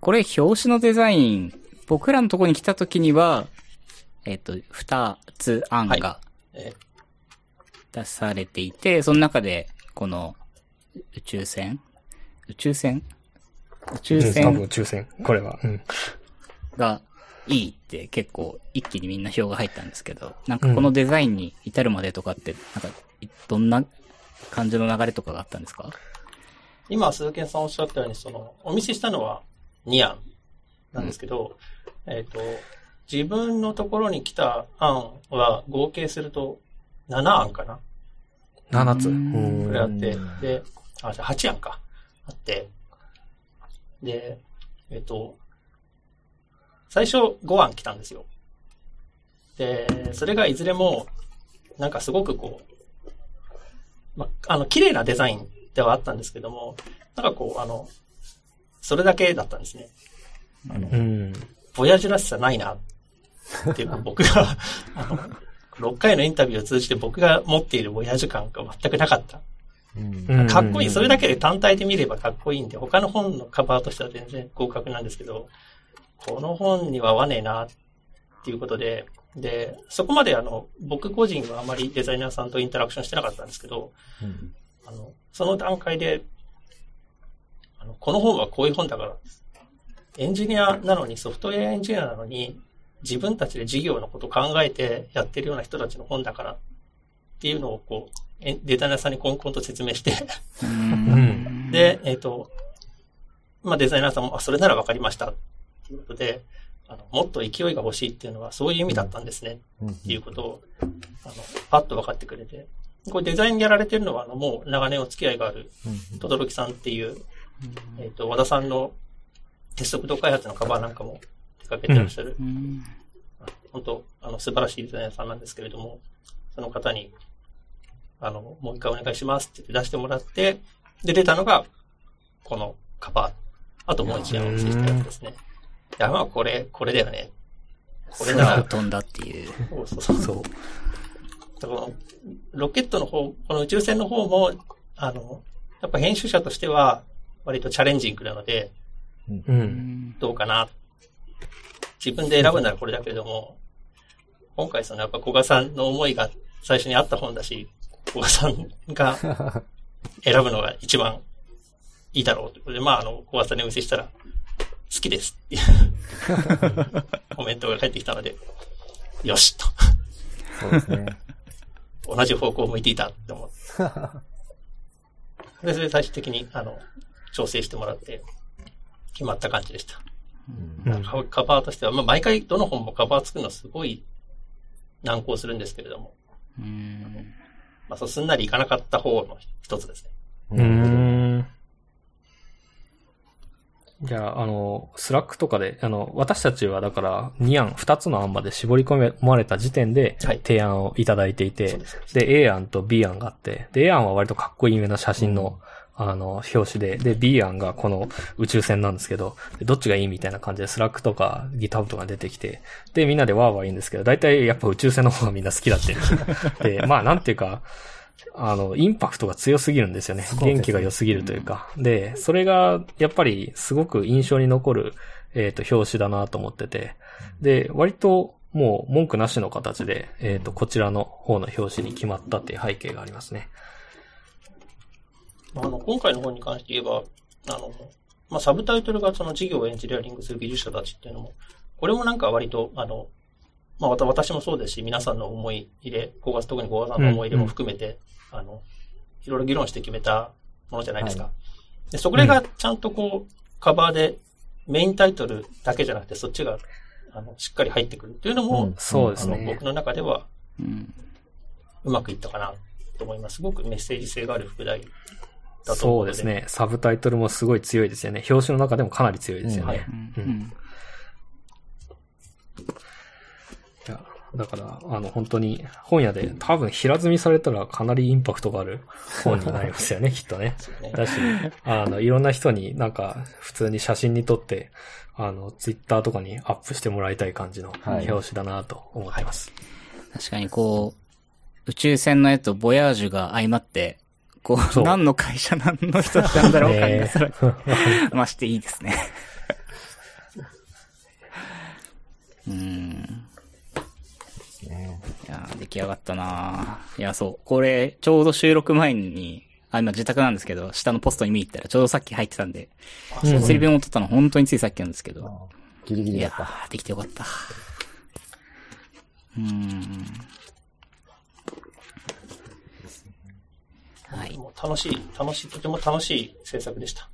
[0.00, 3.46] これ表紙のデザイン、僕らのところに来た時には、
[4.24, 6.29] えっ、と、二つ案がえ
[7.92, 10.36] 出されていて、その中で、この、
[11.16, 11.80] 宇宙船？
[12.48, 13.02] 宇宙船？
[13.92, 15.08] 宇宙うん多船分抽選。
[15.22, 15.58] これは。
[15.62, 15.80] うん。
[16.76, 17.00] が
[17.46, 23.84] いいって結構一気にみんな票が入ったんですけど、なんかこのデザインに至るまでとかって、なんか、いどんな
[24.50, 25.90] 感じの流れとかがあったんですか？
[26.88, 29.42] 今、鈴木さんおっしゃったように、その、お見せしたのは
[29.86, 30.18] 2案
[30.92, 31.56] なんですけど、
[32.06, 32.40] えっ、と、
[33.10, 36.60] 自分のところに来た案は合計すると
[37.08, 37.80] 7案かな
[38.70, 39.08] 7つ。
[39.08, 40.62] うんうんこれあって、で、
[41.02, 41.80] あ、じゃあ8案か。
[42.26, 42.68] あって、
[44.02, 44.38] で、
[44.90, 45.36] えっと、
[46.88, 48.24] 最初5案来たんですよ。
[49.56, 51.06] で、それがいずれも、
[51.78, 52.60] なんかすごくこ
[53.06, 53.10] う、
[54.16, 56.76] ま、あの、綺麗なデザインではあったんですけども、
[57.16, 57.88] なんかこう、あの、
[58.80, 59.88] それだけだったんですね。
[60.68, 61.32] うん。
[61.74, 62.78] ボヤージュらしさないな、っ
[63.74, 64.56] ていうか僕が、
[64.94, 65.04] あ
[65.80, 69.40] の、6回のインタビューを通じて僕が持っているボヤージュ感が全くなかった。
[69.96, 70.90] うんかっこいい。
[70.90, 75.48] それだけで単体で見ればかっこいいんで、他の本のカバーとしては全然合格なんですけど、
[76.16, 77.68] この本には合わねえな、っ
[78.44, 83.92] ていうことで、で、そこまであの、僕個人はあまりデザイナーさんとインタラクションしてなかったんですけど、
[84.22, 84.52] うん
[84.86, 86.22] あの、その段階で、
[87.78, 89.16] あの、この本はこういう本だから、
[90.18, 92.58] エンジニアなのに、ソフトウェアエンジニアなのに、
[93.02, 96.58] 自分たちで事業のことを考えてやってるような人たちの本だからっ
[97.40, 100.12] ていうのをこう、えデザイナーさんにコンコンと説明して。
[101.70, 102.50] で、えっ、と、
[103.62, 105.26] まあデザイナーさんも、あ、それならわかりました。
[105.26, 106.42] ということで、
[106.88, 109.58] あの、もっと勢いが欲しいっていうのはそういう意味だったんですね。
[109.82, 110.62] うんっていうことを、
[111.24, 111.34] あの、
[111.70, 112.66] パッと分かってくれて。
[113.10, 115.70] これデザインやられてるのは、あの、もう長年お付き合いがある、
[116.12, 117.16] うんとどろきさんっていう、
[117.98, 118.92] えっ、と、和田さんの
[119.76, 121.20] 鉄則度開発のカバーなんかも
[121.70, 122.84] 手掛けてらっしゃる、うん。
[123.72, 126.00] 本当、あの、素晴らしいデザイナーさんなんですけれども、
[126.54, 127.12] その方に、
[128.20, 130.60] あの、もう一回お願いしますって言って出してもらって、
[131.04, 131.64] で、出たのが、
[132.44, 133.32] このカバー。
[133.86, 135.34] あともう一案お見せしたやつですね。
[135.98, 137.30] いや、まあ、これ、これだよね。
[138.10, 139.48] これなら飛んだっていう。
[139.68, 140.16] そうそうそう。
[140.16, 140.42] そう。
[141.60, 141.86] だから
[142.52, 144.52] ロケットの方、この宇宙船の方も、
[144.96, 145.42] あの、
[145.80, 147.02] やっぱ編集者としては、
[147.44, 148.70] 割とチャレンジングなので、
[149.28, 149.32] う。
[149.32, 150.16] うんん。
[150.18, 150.68] どうかな。
[152.04, 153.58] 自分で選ぶならこれだけれども、
[154.56, 156.30] 今回そのやっぱ古賀さんの思いが
[156.62, 157.68] 最初にあった本だし、
[158.06, 159.16] 古賀さんが
[160.24, 161.20] 選ぶのが一番
[162.12, 167.04] いいだろうということで、まああの、古賀さんにお見せしたら、好きですっていう
[167.36, 168.34] コメントが返ってきたので、
[169.22, 169.66] よしと。
[170.58, 171.06] そうですね。
[172.04, 173.56] 同じ方向を向いていたって思って。
[175.66, 176.78] で、それで最終的に、あの、
[177.32, 178.22] 調整してもらって、
[179.12, 180.00] 決まった感じでした。
[180.86, 184.02] うんカカバーとしては、まあ、毎回どの本もカバー作るのすごい
[185.02, 186.14] 難航するんですけれども、
[186.58, 187.34] うん。
[187.88, 190.10] まあ、そうすんなりいかなかった方の一つですね。
[190.52, 190.62] うー
[191.38, 191.46] ん。
[194.02, 205.60] じゃあ、あの、 Slack とかで、あの、私たちはだから2案、2つの案まで絞り込まれた時点ではい提案をいただいていて、そうですで、A 案と B 案があって、で、A 案は割とかっこいいめな写真の、
[205.96, 212.62] あの、表紙で、で、B 案がこの宇宙船なんですけど、でどっちがいいみたいな感じで、 Slack とか GitHub とか出てきて、
[212.94, 215.96] で、みんなでワーワー言うんですけど、大体やっぱ宇宙船の方がみんな好きだって。
[216.62, 217.62] で、まあ、なんていうか、
[218.34, 220.22] あの、インパクトが強すぎるんですよね。
[220.22, 221.68] ね元気が良すぎるというか。
[221.76, 224.94] で、それが、やっぱり、すごく印象に残る、
[225.34, 226.94] えっ、と、表紙だなと思ってて。
[227.40, 233.48] で、割と、もう、文句なしの形で、えっ、と、こちらの方の表紙に決まったっていう背景がありますね。
[235.54, 237.02] まあ、あの、今回の本に関して言えば、
[237.48, 237.72] あの、
[238.28, 241.32] まあ、サブタイトルがその事業をエンジニアリングする技術者たちっていうのも、
[241.76, 243.08] これもなんか割と、あの、
[243.78, 247.98] まあ、わた私もそうですし、皆さんの思い入れ、小月、特に小川さんの思い入れも含めて、
[248.30, 248.62] あの、
[249.24, 250.30] いろいろ議論して決めた
[250.70, 251.24] ものじゃないですか。
[251.24, 251.30] は
[251.90, 254.18] で、それがちゃんとこう、カバーで
[254.66, 256.58] メインタイトルだけじゃなくて、そっちが、
[257.12, 259.44] あの、しっかり入ってくるっていうのも、うんそうですね。
[259.46, 260.26] 僕の中では
[260.60, 260.94] うん。
[261.84, 262.54] うまくいったかな
[262.98, 263.36] と思います。
[263.36, 264.82] すごくメッセージ性がある副題
[265.64, 266.24] だと思のそうです。
[266.24, 266.44] ね。
[266.46, 268.24] サブタイトルもすごい強いですよね。
[268.28, 269.86] 表紙の中でもかなり強いですよね。
[270.16, 270.22] うん。
[270.22, 270.52] うん。
[273.88, 274.00] いや、
[274.34, 278.80] だから、あの、本当に、本屋で多分平積みされたらかなりインパクトがある
[279.24, 280.56] 本になりますよね、 きっとね。
[280.82, 281.12] ねだし、
[281.64, 284.70] あの、いろんな人になんか、普通に写真に撮って、
[285.16, 289.52] あの、ツイッターとかにアップしてもらいたい感じのはい表紙だなと思ってます。
[290.14, 291.00] 確かにこう、
[291.66, 293.99] 宇宙船の絵とボヤージュが相まって、
[294.42, 297.34] こう、そう何の会社何の人なんだろう感ねがさらに
[298.10, 298.94] 増していいですね。
[302.48, 303.02] うん。
[304.68, 307.44] ねいやー、出来上がったなーいや、そう。
[307.44, 312.68] これ、ちょうど収録前に、あ、今自宅なんですけど、下のポストに見に行ったらちょうどさっき入ってたんで、
[313.22, 316.52] うん物理弁を取ったの本当についさっきなんですけど、あギリギいやリだった。
[316.66, 317.24] ー、できてよかった。
[319.36, 320.04] うーん。
[324.10, 324.38] はい。
[324.62, 327.08] 楽しい、楽しい、とても楽しい制作でした。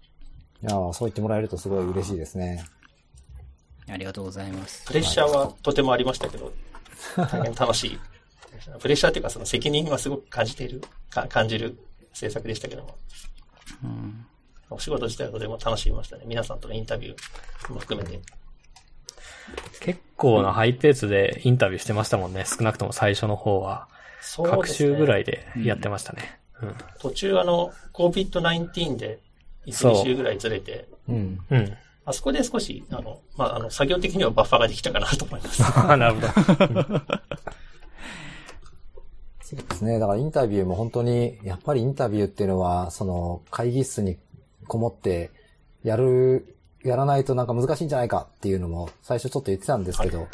[0.63, 2.65] いやーそう言ってもらえるとすごい嬉しいですね。
[3.89, 4.95] ありがとうございますプ。
[4.95, 6.53] レッシャーはとてもありましたけど、
[7.17, 8.01] 大変楽しい。
[8.81, 11.79] プレッシャーっていうかその責任はすごく感じている、か感じる
[12.13, 12.97] 制作でしたけども。
[13.85, 14.27] うん。
[14.71, 16.25] お仕事自体はとても楽しみましたね。
[16.27, 18.21] 皆さんとのインタビューも含めて。
[19.81, 22.45] 結構なハイペースでインタビューしてましたもんね。
[22.47, 23.89] 少なくとも最初の方は。
[24.45, 24.89] うですね。
[24.91, 26.23] 週ぐらいでやってましたね。
[26.23, 26.46] うん。
[27.01, 29.19] 途中あの、COVID-19 で、
[29.67, 31.41] 1、そう2週ぐらいずれて、うん。
[31.51, 31.77] うん。
[32.05, 35.63] あそこで少し、あの、まあ、あの、作業的にはバッファができたかなと思います。
[35.65, 36.29] あなるほど。
[39.43, 39.99] そうですね。
[39.99, 44.19] だからインタビューも本当に、やっぱりインタビューっていうのは、その会議室に
[44.67, 45.31] こもって、
[45.85, 50.29] やる、やらないとなんか難しいんじゃないかっていうのも最初ちょっと言ってたんですけど、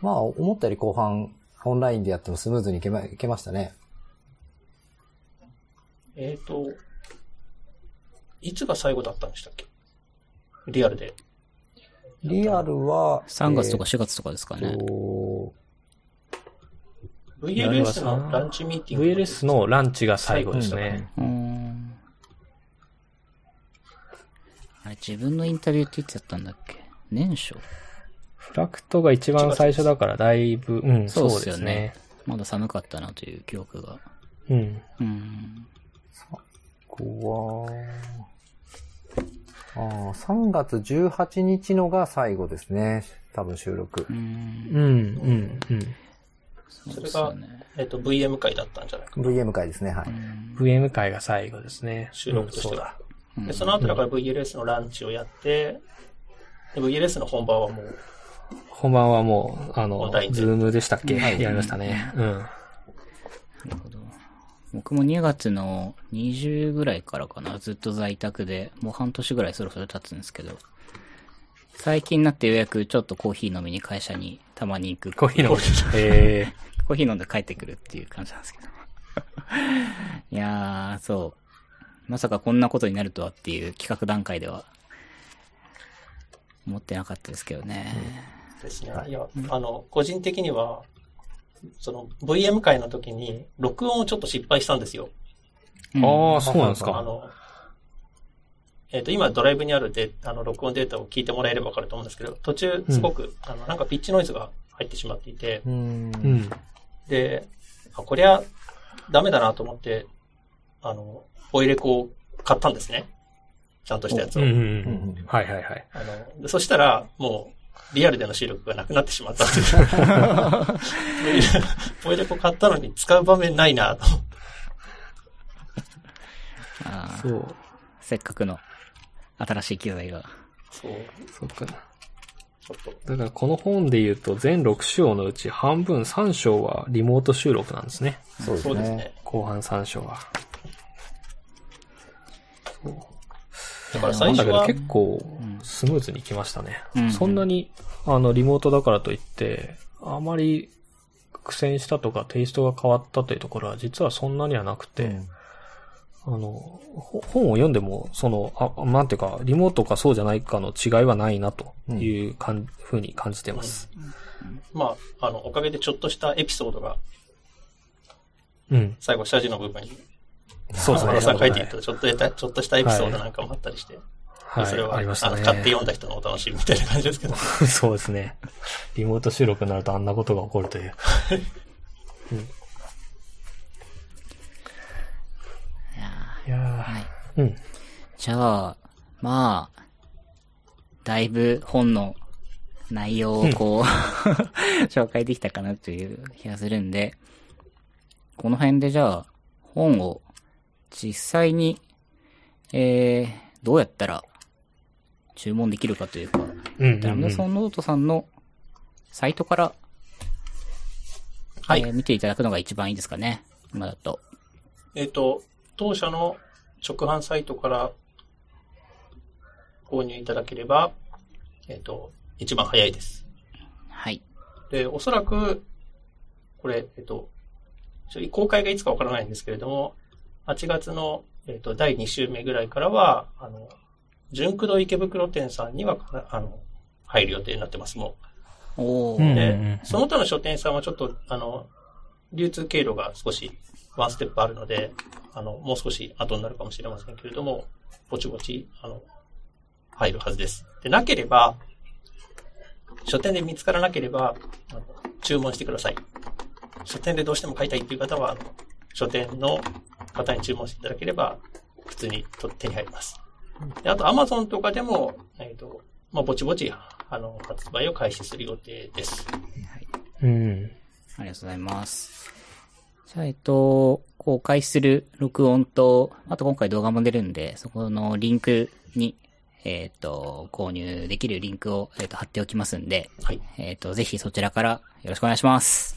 [0.00, 1.32] まあ思ったより後半
[1.64, 3.74] オンラインでやってもスムーズにいけまいけましたね。
[6.20, 6.66] えっと、
[8.40, 9.66] いつが最後だったんでしたっけ？
[10.66, 11.14] リアルで。
[12.24, 14.76] リアルは、3月とかえ4月とかですかーね。
[14.76, 15.54] と
[17.40, 19.06] VLS のランチミーティング。
[19.06, 21.08] VLS のランチが最後ですね。
[21.16, 21.94] うーん。
[24.82, 26.80] あれ、自分のインタビューっていつやったんだっけ？
[27.12, 27.56] 年初？
[28.34, 32.24] フラクトが一番最初だからだいぶ、うん、そそううっすよねですね。
[32.26, 34.00] まだ寒かったなという記憶が。
[34.50, 34.82] うん。
[35.00, 35.66] うん。
[36.26, 36.40] こ
[36.88, 37.82] こは、
[39.74, 43.04] ああ、3月18日のが最後ですね。
[43.32, 44.12] 多分収録う。
[44.12, 44.16] ん。
[44.16, 45.80] うん、うん、うん。
[46.92, 47.34] それが、
[47.76, 49.20] えっと、VM 会だったんじゃないか。
[49.20, 50.06] VM 回ですね、はい。
[50.58, 52.08] VM 会が最後ですね。
[52.12, 52.94] 収録としては。
[53.00, 53.08] うん
[53.46, 55.80] で、その後だから VLS のランチをやって、
[56.74, 57.98] で VLS の本番はもう、
[58.68, 62.12] 本番はもう、あのズームでしたっけ、はいやりましたね。
[62.16, 62.22] うん。
[62.22, 62.44] な
[63.70, 63.97] るほど。
[64.72, 70.58] 僕も2月の20ぐらいからかな、ずっと在宅で、もう半年ぐらいそろそろ経つんですけど、
[71.74, 75.12] 最近になってようやくちょっとコーヒー飲みに会社にたまに行く。
[75.12, 75.58] コーヒー飲む。
[75.94, 76.52] え
[76.86, 78.68] コーヒー飲んで帰ってくるっていう感じなんですけど。
[80.30, 81.34] いやー、そ
[82.08, 82.10] う。
[82.10, 84.64] まさかこんなことになるとはっていう企画段階では、
[86.66, 87.94] 思ってなかったですけどね。
[88.62, 88.92] ですね。
[89.06, 90.82] いや、あの、個人的には、
[91.78, 95.08] その VM 会の時に、録音をちょっと失敗したんですよ。
[95.94, 96.98] ー、ああ、そうなんですか。
[96.98, 97.28] あの、
[98.90, 106.50] えっ、と、今ドライブにあるで、あの、録音データを聞いてもらえればわかると思うんですけど、途中、すごく、あの、なんかピッチノイズが入ってしまっていて、うんうん。
[107.08, 107.46] で、
[107.94, 108.42] あ、こりゃ、
[109.10, 110.06] ダメだなと思って、
[110.82, 112.10] あの、ボイレコを
[112.44, 113.08] 買ったんですね。
[113.84, 114.42] ちゃんとしたやつを。
[114.42, 114.64] うん、うん、ううん
[115.22, 115.24] ん。
[115.26, 115.86] はいはいはい。
[115.92, 117.57] あの、でそしたら、もう、
[117.94, 119.64] リアルでの収録がなくなってしまったっていう。
[121.24, 121.42] ボイレ
[122.04, 124.04] ボイレコ買ったのに使う場面ないなと。
[126.84, 127.54] あーそう。
[128.00, 128.58] せっかくの
[129.38, 130.24] 新しい機材が。
[130.70, 130.92] そう、
[131.38, 131.66] そうか。
[133.06, 138.18] だからこの本で言うと全6章のうち半分3章はリモート収録なんですね。
[138.44, 139.14] そうですね。
[139.24, 140.18] 後半3章は。
[143.94, 146.82] だからなんだけど最初は、結構スムーズにいきましたね。
[146.94, 147.70] うんそんなに、
[148.06, 150.70] あの、リモートだからといって、あまり
[151.32, 155.28] 苦戦したとかテイストが変わったというところは実はそんなにはなくて、うん
[156.30, 163.88] あの、ほ本を読んでも、その、あ、なんていうか、リモートかそうじゃないかの違いはないなというかん、ふうに感じてます。
[164.74, 166.96] まあ、あの、おかげでちょっとしたエピソードが、
[168.70, 168.96] うん。
[169.00, 169.90] 最後、謝辞の部分に、
[170.74, 171.12] そうですね。
[171.12, 174.02] 原さん書いていたちょっとした、ちょっとしたエピソードなんかもあったりして、はい。
[174.66, 175.40] それは、ありましたね。
[175.40, 177.34] の買って読んだ人のお楽しみみたいな感じですけど。
[177.66, 178.36] そうですね。
[178.96, 180.94] リモート収録になるとあんなことが起こるという。
[186.46, 187.02] いやはい。
[187.36, 187.56] ーうん。
[188.16, 188.76] じゃあ、
[189.20, 189.82] まあ、
[191.04, 192.16] だいぶ本の
[192.90, 193.82] 内容をこう、
[194.88, 197.14] 紹介できたかなという気がするんで、
[198.36, 199.26] この辺でじゃあ、
[199.74, 200.22] 本を
[200.90, 201.80] 実際に、
[202.72, 203.28] えー、
[203.62, 204.24] どうやったら
[205.38, 206.42] 注文できるかというか、う
[206.84, 208.26] んうんダムソンノートさんの
[209.12, 209.72] サイトから、
[211.62, 213.44] はいえー見ていただくのが一番いいですかね。
[213.72, 214.18] 今だと。
[214.96, 215.42] えっと、
[215.76, 216.36] 当社の
[216.86, 217.92] 直販サイトから
[219.86, 220.90] 購入いただければ、
[221.68, 223.24] えっと、一番早いです。
[223.88, 224.20] はい。
[224.70, 225.62] で、おそらく、
[226.58, 227.28] これ、えっと、
[228.32, 229.94] 公開がいつかわからないんですけれども、
[230.46, 233.68] 8月の、えっと、第2週目ぐらいからは、あの、
[234.32, 235.96] 純駆動池袋店さんには、
[236.30, 236.60] あの、
[237.06, 238.16] 入る予定になってます、も
[238.76, 238.82] う。
[238.82, 241.66] おで、その他の書店さんはちょっと、あの、
[242.32, 243.58] 流通経路が少し
[243.96, 244.92] ワンステップあるので、
[245.32, 247.64] あの、もう少し後になるかもしれませんけれども、
[248.10, 249.02] ぼちぼち、あの、
[249.90, 250.66] 入るはずです。
[250.82, 251.56] で、なければ、
[253.04, 254.36] 書店で見つからなければ、
[254.70, 254.82] あの
[255.22, 255.96] 注文してください。
[256.84, 258.40] 書店でどうしても買いたいっていう方は、あの、
[258.94, 259.58] 書店の
[260.12, 261.38] 方に注文していただければ、
[261.86, 263.20] 普通にと手に入ります。
[263.82, 265.82] であと、アマゾンとかでも、えっ、と、
[266.12, 266.72] まあ、ぼちぼち、
[267.10, 269.26] あの、発売を開始する予定です。
[270.22, 270.70] うん。
[271.16, 272.32] ありがとうございます。
[273.06, 279.16] じゃあ、えっと、公開する録音と、あと今回動画も出るんで、そこのリンクに、
[279.64, 283.40] えっと、購入できるリンクを、えっと、貼っておきますんで、はい。
[283.56, 284.70] えっと、ぜひそちらから
[285.02, 285.96] よろしくお願いします。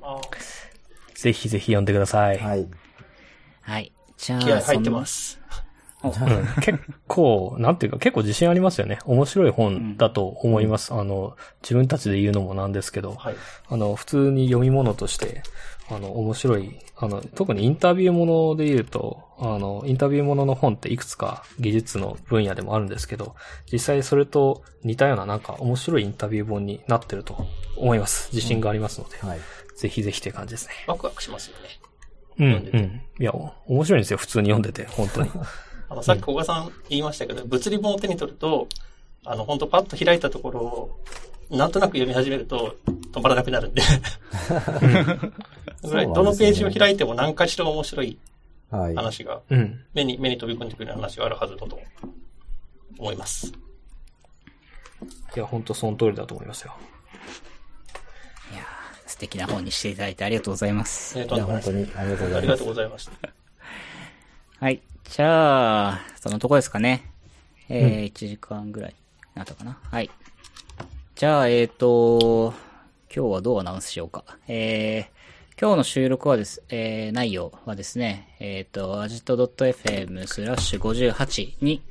[0.00, 0.68] お願いします。
[1.14, 2.38] ぜひぜひ読んでください。
[2.38, 2.66] はい。
[3.60, 3.92] はい。
[4.16, 5.37] じゃあ、気合入ってます。
[6.04, 6.10] うん
[6.62, 8.98] 結構、なんていうか結構自信ありますよね。
[9.04, 10.94] 面白い本だと思います。
[10.94, 13.34] あの、自分たちで言うのもなんですけど、はい。
[13.68, 15.42] あの、普通に読み物として、
[15.90, 23.34] あの、面白い、あの、特にインタビューもので言うと、あの、インタビューものの本っていくつか技術の分野でもあるんですけど、
[23.72, 27.46] 実際それと似たようななんか面白いインタビュー本になってると
[27.76, 28.28] 思います。
[28.32, 29.40] 自信がありますので、はい。
[29.76, 30.74] ぜひぜひって感じですね。
[30.86, 31.68] ワクワクしますよね。
[32.38, 33.02] うん、うん。
[33.18, 35.30] いや、お面白いんですよ、普通に読んでて、本当に。
[35.90, 38.68] あの、さっき小賀さん言いましたけど、物理本を手に取ると、
[39.24, 41.00] あの、本当パッと開いたところを、
[41.50, 42.76] なんとなく読み始めると
[43.12, 43.82] 止まらなくなるんで。
[45.82, 48.18] ぐらいどのページを開いても何かしら面白い
[48.70, 48.94] はい。
[48.94, 49.80] 話が、うん。
[49.94, 51.80] 目に、目に飛び込んでくる話があるはずだと
[52.98, 53.52] 思います。
[55.34, 56.74] いや、本当その通りだと思いますよ。
[58.52, 61.14] いやー素敵な本にしていただいてありがとうございます。
[61.28, 62.66] 本当にありがとうございますありがとう。
[62.66, 63.12] ございました。
[64.60, 64.80] はい。
[65.10, 67.10] じゃあ、そのとこですかね。
[67.70, 68.94] えー、1時間ぐらい
[69.34, 69.78] なったかな。
[69.82, 70.10] はい。
[71.16, 72.52] じゃあ、えっ、と、
[73.14, 74.22] 今日はどうアナウンスしようか。
[74.48, 81.82] えー、今日の収録はです、えー、内容はですね、えっ、と、 ajito.fm スラッシュ58に、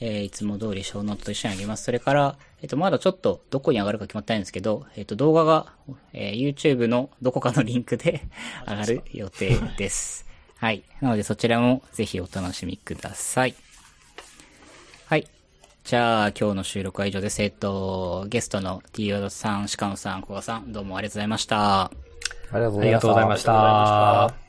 [0.00, 1.84] えー、いつも通りショーノートと一緒にあげます。
[1.84, 5.72] それから、えっ、と、まだちょっとどこに上がるか決まってないんですけど、えっ、と、動画が、
[6.12, 8.22] えー YouTube のどこかのリンクで
[8.66, 10.33] 上がる予定です。
[10.64, 10.82] はい。
[11.02, 13.54] なのでそちらもぜひお楽しみください。
[15.04, 15.26] はい。
[15.84, 17.42] じゃあ、今日の収録は以上です。
[17.42, 21.82] えっと、ゲストの T ヨドさん、鹿野さん、小賀さん、どうもありがとうございました。
[21.84, 21.90] あ
[22.54, 23.44] りがとうごありがとうございまし。
[23.44, 24.43] た。